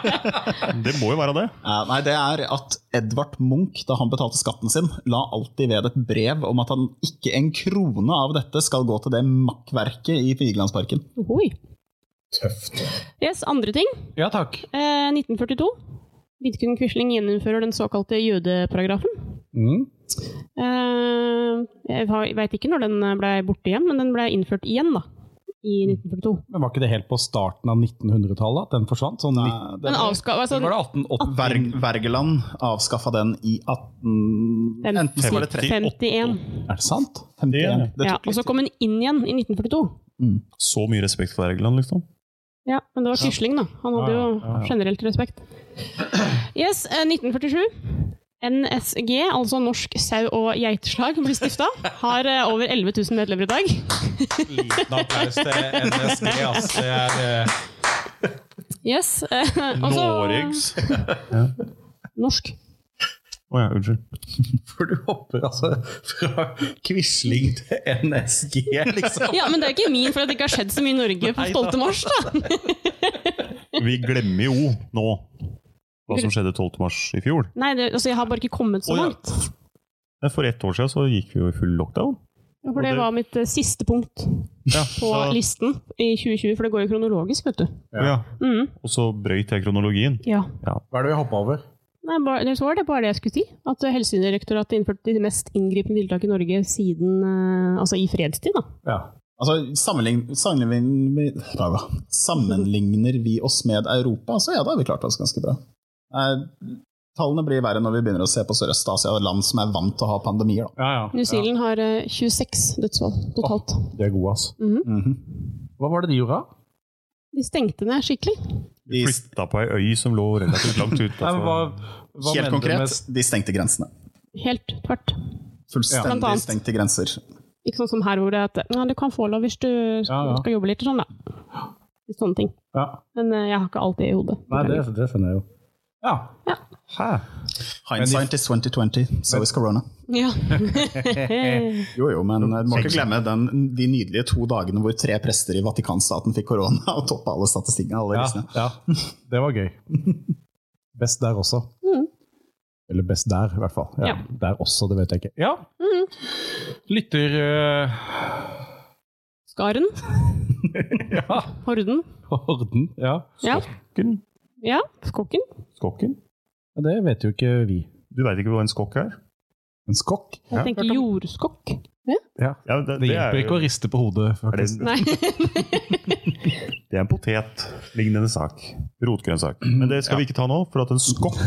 Det 0.84 0.96
må 0.98 1.12
jo 1.12 1.18
være 1.20 1.34
det. 1.36 1.44
Nei, 1.62 1.98
det 2.06 2.14
er 2.18 2.42
at 2.56 2.74
Edvard 2.96 3.36
Munch, 3.38 3.84
da 3.86 3.94
han 4.00 4.10
betalte 4.10 4.40
skatten 4.40 4.72
sin, 4.72 4.88
la 5.06 5.20
alltid 5.36 5.70
ved 5.70 5.86
et 5.92 6.00
brev 6.08 6.42
om 6.48 6.62
at 6.64 6.72
han 6.74 6.88
ikke 7.06 7.34
en 7.38 7.52
krone 7.54 8.18
av 8.18 8.34
dette 8.34 8.64
skal 8.66 8.86
gå 8.88 8.98
til 9.04 9.14
det 9.14 9.22
makkverket 9.28 10.16
i 10.16 10.34
Vigelandsparken. 10.40 11.04
Ohoi. 11.22 11.52
Tøft. 12.34 12.82
Yes, 13.22 13.44
andre 13.46 13.76
ting. 13.76 13.86
Ja 14.18 14.26
takk. 14.34 14.58
Eh, 14.74 15.12
1942. 15.14 15.70
Vidkun 16.44 16.74
Quisling 16.80 17.14
gjeninnfører 17.14 17.62
den 17.62 17.72
såkalte 17.76 18.18
jødeparagrafen. 18.18 19.33
Mm. 19.54 19.84
Eh, 20.60 21.64
jeg 21.88 22.36
veit 22.38 22.54
ikke 22.56 22.70
når 22.72 22.84
den 22.86 23.00
ble 23.20 23.34
borte 23.46 23.70
igjen, 23.70 23.86
men 23.88 24.00
den 24.02 24.12
ble 24.14 24.28
innført 24.34 24.66
igjen 24.68 24.90
da, 24.94 25.02
i 25.64 25.76
1942. 25.88 26.32
Men 26.52 26.64
var 26.64 26.72
ikke 26.72 26.82
det 26.84 26.90
helt 26.92 27.06
på 27.10 27.18
starten 27.22 27.70
av 27.72 27.78
1900-tallet 27.80 28.66
at 28.66 28.74
den 28.76 28.88
forsvant? 28.90 29.22
Sånn, 29.24 29.38
Nei, 29.38 29.48
det 29.80 29.86
Den 29.88 29.98
avska... 29.98 30.36
Altså, 30.42 30.58
var 30.60 30.74
det 30.74 30.80
1880? 30.84 31.36
Verg, 31.40 31.68
Wergeland 31.86 32.42
avskaffa 32.60 33.14
den 33.14 33.34
i 33.42 33.56
18... 33.64 34.80
Fem- 34.84 35.00
Enten 35.04 35.24
så 35.24 35.32
var 35.34 35.46
det 35.46 35.52
30, 35.54 35.70
51. 36.02 36.34
Er 36.68 36.74
det 36.82 36.84
sant? 36.84 37.22
51. 37.40 37.86
Det 37.96 38.10
Ja, 38.10 38.18
og 38.20 38.36
så 38.36 38.44
kom 38.46 38.60
den 38.62 38.68
inn 38.84 38.98
igjen 39.00 39.22
i 39.24 39.38
1942. 39.40 39.84
Så 40.62 40.84
mye 40.90 41.02
respekt 41.06 41.32
for 41.34 41.46
Wergeland, 41.48 41.80
liksom. 41.80 42.04
Ja, 42.68 42.78
men 42.96 43.04
det 43.04 43.10
var 43.12 43.20
Quisling, 43.20 43.56
da. 43.58 43.64
Han 43.82 43.96
hadde 43.98 44.12
jo 44.14 44.26
generelt 44.68 45.02
respekt. 45.04 45.40
Yes, 46.56 46.84
eh, 46.86 47.02
1947. 47.04 48.03
NSG, 48.44 49.12
altså 49.32 49.60
Norsk 49.62 49.96
sau- 50.00 50.30
og 50.32 50.50
geiteslag, 50.60 51.20
blir 51.24 51.36
stifta. 51.36 51.68
Har 52.02 52.28
uh, 52.28 52.52
over 52.52 52.66
11 52.68 52.92
000 52.96 53.18
medlemmer 53.18 53.48
i 53.48 53.52
dag. 53.54 53.70
Liten 54.48 54.98
applaus 54.98 55.38
til 55.38 55.52
NSG, 55.88 56.28
ass. 56.50 56.74
Det 56.76 56.90
er 56.90 57.44
uh... 57.44 57.56
Yes. 58.84 59.24
Uh, 59.32 59.82
også... 59.82 60.04
Noregs. 60.04 60.76
Norsk. 62.20 62.54
Å 63.54 63.60
ja, 63.60 63.66
unnskyld. 63.70 64.00
For 64.72 64.90
du 64.90 64.94
hopper 65.06 65.44
altså 65.46 65.76
fra 66.10 66.48
Quisling 66.86 67.52
til 67.60 68.08
NSG, 68.08 68.64
liksom. 68.96 69.34
Ja, 69.36 69.46
men 69.50 69.62
det 69.62 69.68
er 69.68 69.76
ikke 69.76 69.92
min 69.94 70.10
for 70.10 70.24
at 70.24 70.30
det 70.30 70.34
ikke 70.38 70.48
har 70.48 70.54
skjedd 70.56 70.72
så 70.74 70.82
mye 70.82 70.96
i 70.96 70.98
Norge 70.98 71.34
på 71.36 71.44
Nei 71.44 71.46
da. 71.46 71.54
stolte 71.54 71.78
mars, 71.78 72.02
da. 72.02 72.18
Vi 73.84 73.98
glemmer 74.02 74.48
jo 74.48 74.72
nå 74.96 75.06
hva 76.08 76.20
som 76.20 76.32
skjedde 76.32 76.52
12. 76.52 76.78
mars 76.82 76.98
i 77.16 77.22
fjor. 77.24 77.48
Nei, 77.58 77.72
det, 77.78 77.92
altså 77.96 78.10
jeg 78.10 78.18
har 78.18 78.28
bare 78.28 78.42
ikke 78.42 78.56
kommet 78.58 78.86
så 78.86 78.96
ja. 78.96 79.06
langt. 79.06 79.32
Men 80.24 80.32
For 80.32 80.48
ett 80.48 80.62
år 80.64 80.76
siden 80.76 80.92
så 80.92 81.06
gikk 81.08 81.34
vi 81.34 81.42
jo 81.42 81.50
i 81.50 81.56
full 81.56 81.74
lockdown. 81.78 82.16
Ja, 82.64 82.72
For 82.72 82.80
det 82.80 82.94
det- 82.94 83.00
var 83.02 83.12
mitt 83.12 83.36
uh, 83.36 83.44
siste 83.44 83.84
punkt 83.84 84.24
Ja, 84.64 84.80
på 84.96 85.10
så, 85.10 85.32
listen 85.36 85.74
i 86.00 86.14
2020, 86.16 86.56
for 86.56 86.64
det 86.64 86.72
går 86.72 86.84
jo 86.86 86.92
kronologisk, 86.94 87.44
vet 87.44 87.58
du. 87.60 87.66
ja. 87.92 88.22
Mm. 88.40 88.70
Og 88.80 88.88
så 88.88 89.10
brøyt 89.12 89.52
jeg 89.52 89.64
kronologien. 89.66 90.16
Ja. 90.24 90.46
Hva 90.64 91.00
er 91.00 91.04
det 91.04 91.12
vi 91.12 91.18
hoppa 91.20 91.42
over? 91.44 91.64
Nei, 92.04 92.18
bare, 92.24 92.44
det 92.44 92.60
var 92.60 92.76
det 92.76 92.86
bare 92.88 93.04
det 93.04 93.12
jeg 93.14 93.18
skulle 93.20 93.36
si. 93.38 93.44
At 93.68 93.84
eh, 93.84 93.92
Helsedirektoratet 93.92 94.76
innførte 94.76 95.12
de 95.12 95.20
mest 95.24 95.48
inngripende 95.56 96.02
tiltak 96.02 96.24
i 96.24 96.28
Norge 96.28 96.64
siden 96.68 97.20
uh, 97.24 97.80
Altså 97.80 97.96
i 98.00 98.08
fredstid, 98.12 98.56
da. 98.56 98.64
Ja. 98.88 98.98
Altså, 99.40 99.74
sammenlign, 99.76 100.28
sammenligner, 100.38 101.14
vi, 101.16 102.02
sammenligner 102.08 103.16
vi 103.24 103.40
oss 103.44 103.64
med 103.68 103.88
Europa, 103.90 104.38
så 104.40 104.54
ja, 104.54 104.62
da 104.62 104.72
har 104.72 104.78
vi 104.78 104.86
klart 104.86 105.04
oss 105.04 105.18
ganske 105.20 105.42
bra. 105.42 105.56
Eh, 106.12 106.34
tallene 107.18 107.44
blir 107.46 107.62
verre 107.64 107.82
når 107.82 107.96
vi 107.96 108.02
begynner 108.06 108.26
å 108.26 108.30
se 108.30 108.44
på 108.46 108.56
Sørøst-Asia, 108.58 109.14
land 109.22 109.46
som 109.46 109.62
er 109.62 109.72
vant 109.74 109.94
til 109.98 110.06
å 110.06 110.10
ha 110.14 110.18
pandemier. 110.24 110.68
Da. 110.74 110.82
Ja, 110.82 110.90
ja. 110.98 111.06
New 111.14 111.28
Zealand 111.28 111.62
har 111.62 111.82
eh, 111.82 112.08
26 112.10 112.66
dødsfall 112.84 113.16
totalt. 113.38 113.76
De 113.98 114.06
er 114.06 114.12
gode, 114.14 114.34
altså. 114.34 114.54
Mm 114.58 114.76
-hmm. 114.76 114.84
Mm 114.86 115.02
-hmm. 115.02 115.16
Hva 115.78 115.90
var 115.90 116.00
det 116.02 116.10
de 116.10 116.20
gjorde? 116.20 116.42
De 117.34 117.42
stengte 117.42 117.84
ned 117.84 118.02
skikkelig. 118.02 118.36
De 118.90 119.06
flytta 119.06 119.46
på 119.46 119.60
ei 119.60 119.68
øy 119.78 119.94
som 119.96 120.14
lå 120.14 120.38
relativt 120.38 120.78
langt 120.78 121.00
ute. 121.00 121.20
Nei, 121.24 121.32
hva, 121.46 121.72
hva 122.14 122.34
Helt 122.34 122.50
konkret, 122.50 122.78
med- 122.78 123.14
de 123.14 123.22
stengte 123.22 123.52
grensene. 123.52 123.86
Helt 124.44 124.74
tvert. 124.86 125.14
Fullstendig 125.72 126.28
ja. 126.28 126.36
stengte 126.36 126.72
grenser. 126.72 127.18
Ikke 127.64 127.80
sånn 127.80 127.88
som 127.88 128.02
her 128.02 128.20
hvor 128.20 128.30
det 128.30 128.38
er 128.38 128.44
at 128.44 128.60
ja, 128.68 128.84
du 128.84 128.94
kan 128.94 129.10
få 129.10 129.26
lov 129.26 129.40
hvis 129.40 129.56
du 129.56 129.68
skal, 130.04 130.12
Ja, 130.12 130.30
ja. 130.30 130.36
skal 130.36 130.52
jobbe 130.52 130.66
litt 130.66 130.82
og 130.84 130.90
sånn, 130.90 131.00
da. 131.00 131.06
Sånne 132.18 132.36
ting. 132.36 132.50
Ja. 132.76 132.84
Men 133.16 133.32
eh, 133.32 133.48
jeg 133.48 133.58
har 133.58 133.68
ikke 133.70 133.80
alt 133.80 133.98
det 133.98 134.10
i 134.10 134.12
hodet. 134.12 134.36
Nei, 134.52 134.62
det, 134.68 134.76
det 134.94 135.08
skjønner 135.08 135.32
jeg 135.32 135.38
jo. 135.38 135.44
Ja. 136.04 136.14
Hæ? 136.98 137.06
Hindsight 137.88 138.34
is 138.36 138.44
2020, 138.46 139.06
so 139.24 139.40
is 139.42 139.52
corona. 139.52 139.80
Ja. 140.08 140.28
Jo, 141.98 142.10
jo, 142.10 142.22
men 142.26 142.42
eh, 142.52 142.62
du 142.64 142.68
må 142.70 142.78
ikke 142.82 142.92
glemme 142.96 143.20
den, 143.24 143.44
de 143.78 143.86
nydelige 143.90 144.24
to 144.34 144.46
dagene 144.50 144.82
hvor 144.84 144.92
tre 145.00 145.16
prester 145.22 145.56
i 145.58 145.62
Vatikanstaten 145.64 146.34
fikk 146.36 146.48
korona 146.52 146.84
og 146.98 147.06
toppa 147.10 147.34
alle 147.34 147.48
statistikkene. 147.50 148.02
Alle 148.02 148.20
Ja, 148.20 148.44
ja. 148.54 148.68
Det 149.32 149.40
var 149.44 149.56
gøy. 149.56 149.70
Best 151.00 151.22
der 151.24 151.34
også. 151.40 151.62
Mm. 151.82 152.04
Eller 152.92 153.06
best 153.08 153.30
der, 153.32 153.54
i 153.56 153.62
hvert 153.64 153.72
fall. 153.74 153.88
Ja, 153.98 154.12
Ja. 154.12 154.16
Der 154.42 154.60
også, 154.60 154.86
det 154.90 155.00
vet 155.00 155.14
jeg 155.16 155.24
ikke. 155.24 155.32
Ja. 155.40 155.54
Mm. 155.80 156.04
Lytter 156.92 157.38
Uh... 157.40 157.96
Skaren. 159.54 159.86
Ja. 161.14 161.40
Horden. 161.66 162.02
Horden. 162.30 162.88
Ja. 162.98 163.18
Ja. 163.46 163.60
Ja. 164.64 164.80
Skokken. 165.04 165.42
Skokken? 165.78 166.14
Ja, 166.74 166.82
Det 166.86 166.94
vet 167.04 167.24
jo 167.26 167.32
ikke 167.34 167.50
vi. 167.68 167.82
Du 168.14 168.24
veit 168.26 168.38
ikke 168.40 168.52
hva 168.54 168.62
en 168.64 168.70
skokk 168.70 168.96
er? 169.02 169.10
En 169.88 169.96
skokk? 169.98 170.38
Jeg 170.48 170.56
Ja, 170.56 170.62
tenker 170.64 170.88
jordskokk. 170.88 171.74
Ja. 172.04 172.16
Ja, 172.66 172.80
det, 172.82 172.96
Det 172.98 173.00
det, 173.04 173.08
hjelper 173.12 173.36
er, 173.38 173.42
ikke 173.44 173.56
å 173.56 173.60
riste 173.62 173.88
på 173.92 174.00
hodet. 174.00 174.24
er 174.24 174.32
det, 174.32 174.38
faktisk. 174.40 174.80
Nei. 174.84 174.98
det 176.90 176.96
er 176.98 177.02
en 177.04 177.08
potet-lignende 177.10 178.28
sak. 178.32 178.60
Rotgrønnsak. 179.04 179.62
Men 179.64 179.88
det 179.92 180.02
skal 180.04 180.18
vi 180.20 180.26
ikke 180.26 180.36
ta 180.36 180.46
nå, 180.50 180.58
for 180.72 180.82
at 180.84 180.92
en 180.94 181.00
skokk 181.00 181.38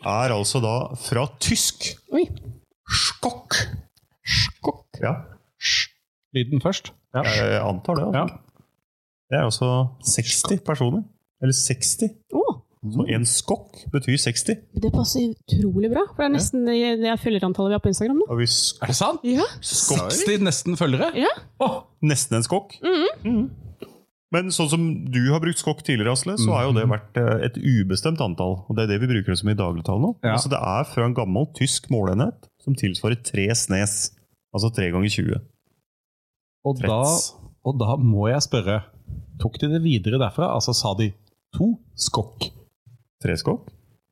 er 0.00 0.32
altså 0.36 0.62
da 0.64 0.74
fra 1.00 1.26
tysk. 1.42 1.90
Oi. 2.14 2.24
Skokk. 2.88 3.58
Skokk. 4.24 5.00
Ja, 5.02 5.16
Lyden 6.36 6.62
først. 6.62 6.92
Ja. 7.16 7.24
jeg 7.26 7.60
antar 7.66 7.98
det. 7.98 8.06
Ja. 8.14 8.22
Altså. 8.22 8.38
Det 9.30 9.38
er 9.38 9.44
altså 9.46 9.70
60 10.06 10.62
personer. 10.66 11.02
Eller 11.40 11.56
60. 11.56 12.10
Oh. 12.36 12.60
Så 12.80 13.04
en 13.12 13.26
skokk 13.28 13.82
betyr 13.92 14.16
60. 14.16 14.54
det 14.80 14.90
passer 14.94 15.34
utrolig 15.34 15.90
bra. 15.92 16.06
For 16.14 16.22
det 16.24 16.28
er 16.30 16.36
nesten 16.38 16.62
det, 16.64 16.76
det 17.02 17.10
er 17.12 17.18
følgerantallet 17.20 17.74
vi 17.74 17.76
har 17.76 17.82
på 17.84 17.90
Instagram 17.92 18.22
nå. 18.22 18.28
Vi 18.38 18.46
Er 18.48 18.92
det 18.92 18.96
sant? 18.96 19.26
Ja. 19.28 19.48
60 19.60 20.46
nesten 20.46 20.78
følgere? 20.80 21.10
Ja. 21.20 21.32
Åh, 21.60 21.82
nesten 22.08 22.40
en 22.40 22.46
skokk. 22.46 22.78
Mhm. 22.84 23.50
Men 24.30 24.52
sånn 24.54 24.68
som 24.70 24.82
du 25.10 25.24
har 25.32 25.42
brukt 25.42 25.58
skokk 25.58 25.80
tidligere, 25.82 26.12
Asle, 26.14 26.36
så 26.38 26.52
har 26.54 26.68
jo 26.68 26.74
det 26.76 26.84
vært 26.86 27.18
eh, 27.18 27.48
et 27.48 27.56
ubestemt 27.58 28.20
antall. 28.22 28.60
Og 28.70 28.76
det 28.78 28.84
er 28.84 28.92
det 28.92 29.00
vi 29.02 29.08
bruker 29.10 29.34
det 29.34 29.40
som 29.40 29.50
i 29.50 29.56
dagligtall 29.58 29.98
nå. 29.98 30.12
Ja. 30.22 30.36
Altså 30.36 30.52
det 30.52 30.60
er 30.62 30.86
fra 30.86 31.08
en 31.08 31.16
gammel 31.18 31.48
tysk 31.58 31.90
måleenhet 31.90 32.46
som 32.62 32.76
tilsvarer 32.78 33.18
tre 33.26 33.48
snes. 33.58 34.12
Altså 34.54 34.70
tre 34.74 34.86
ganger 34.94 35.10
20. 35.10 35.42
og, 36.70 36.80
da, 36.86 37.00
og 37.66 37.76
da 37.82 37.98
må 37.98 38.30
jeg 38.30 38.46
spørre 38.46 38.80
Tok 39.40 39.54
de 39.62 39.70
det 39.72 39.78
videre 39.80 40.18
derfra? 40.20 40.50
Altså 40.52 40.74
sa 40.76 40.90
de 40.98 41.06
to 41.56 41.74
skokk? 41.98 42.50
Tre 43.22 43.36
skokk? 43.40 43.68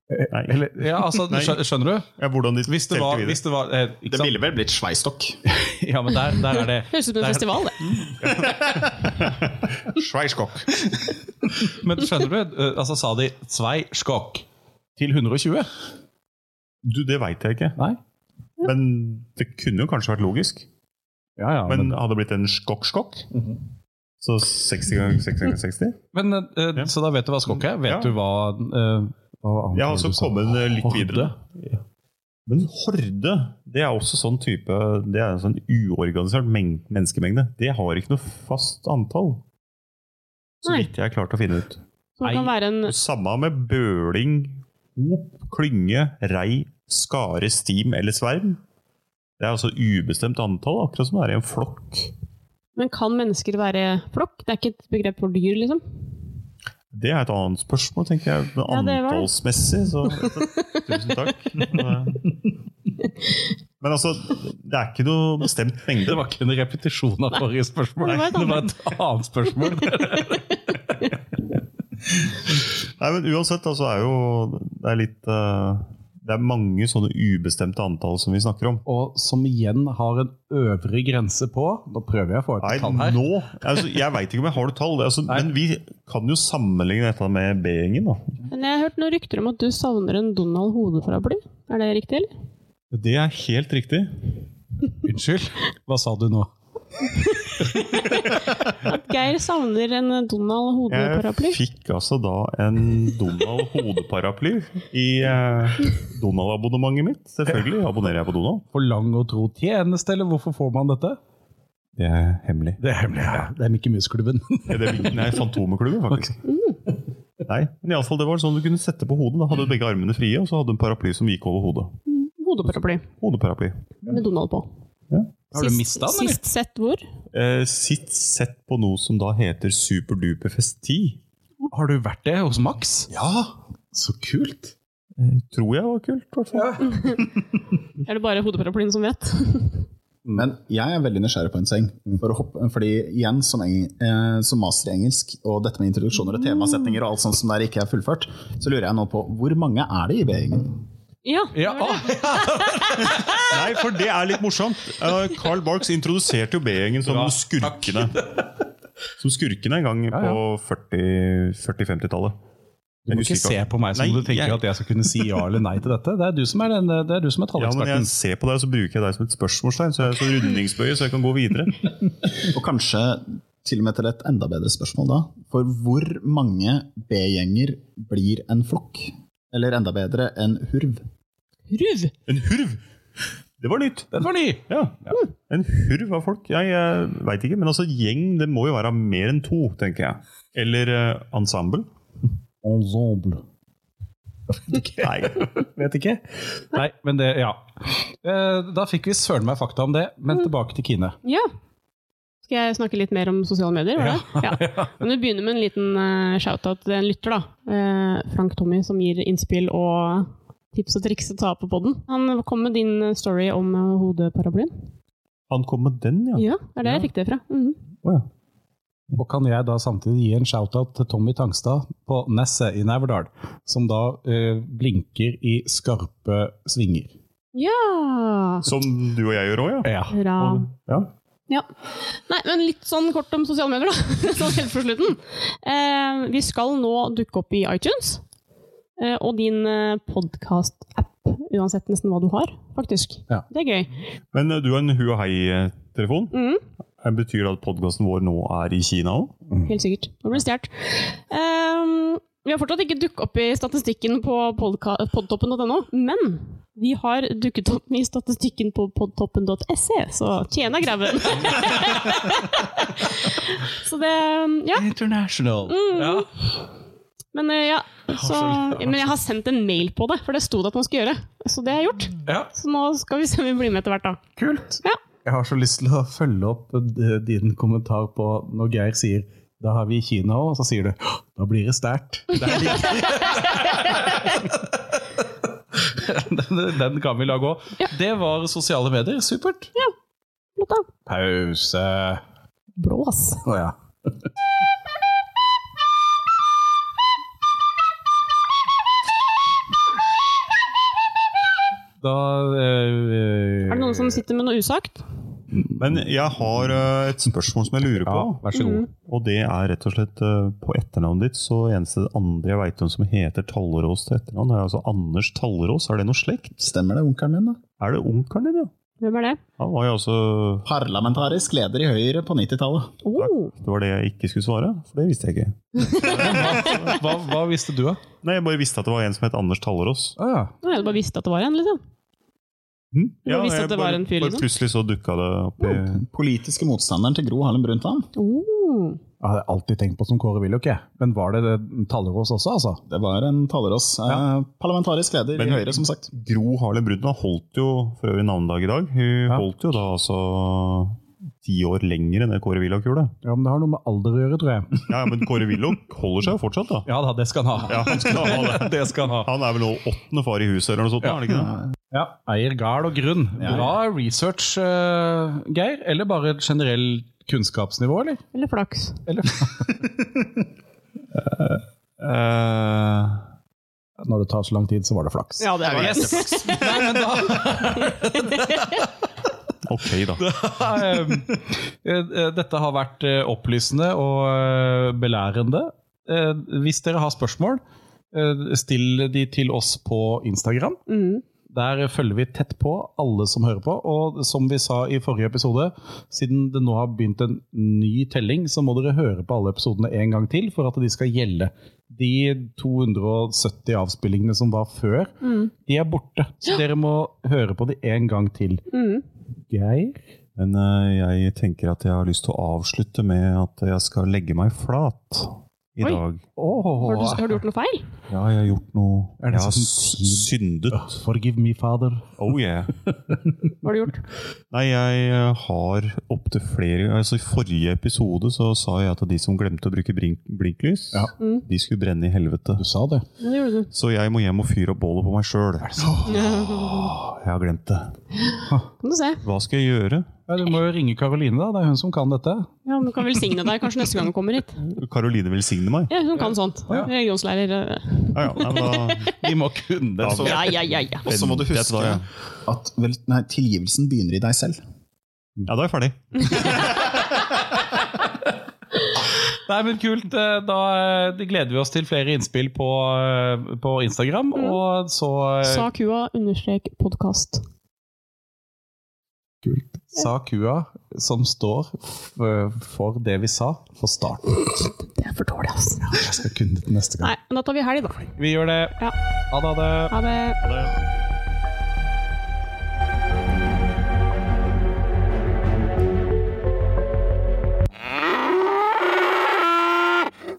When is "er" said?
6.62-6.66, 27.64-27.76, 33.84-33.92, 35.20-35.34, 49.46-49.52, 51.28-51.34, 54.54-54.60, 57.12-57.20, 64.78-64.88, 73.90-73.98, 74.90-74.98, 76.36-76.42, 91.72-91.80, 93.20-93.32, 112.06-112.28, 112.92-113.00, 113.66-113.70, 114.88-115.14, 138.04-138.18, 140.92-141.00, 147.80-147.88, 149.88-150.12, 154.08-154.28, 166.26-166.32, 166.60-166.68, 167.16-167.20, 167.44-167.46, 170.12-170.18, 216.82-216.88, 243.62-243.68, 248.58-248.68, 282.30-282.38, 303.66-303.74, 309.40-309.70, 314.52-314.66, 315.88-316.02, 317.86-317.96, 319.20-319.24, 359.42-359.52, 361.16-361.20, 405.80-405.84, 419.22-419.30, 441.62-441.68, 455.62-455.68, 475.06-475.14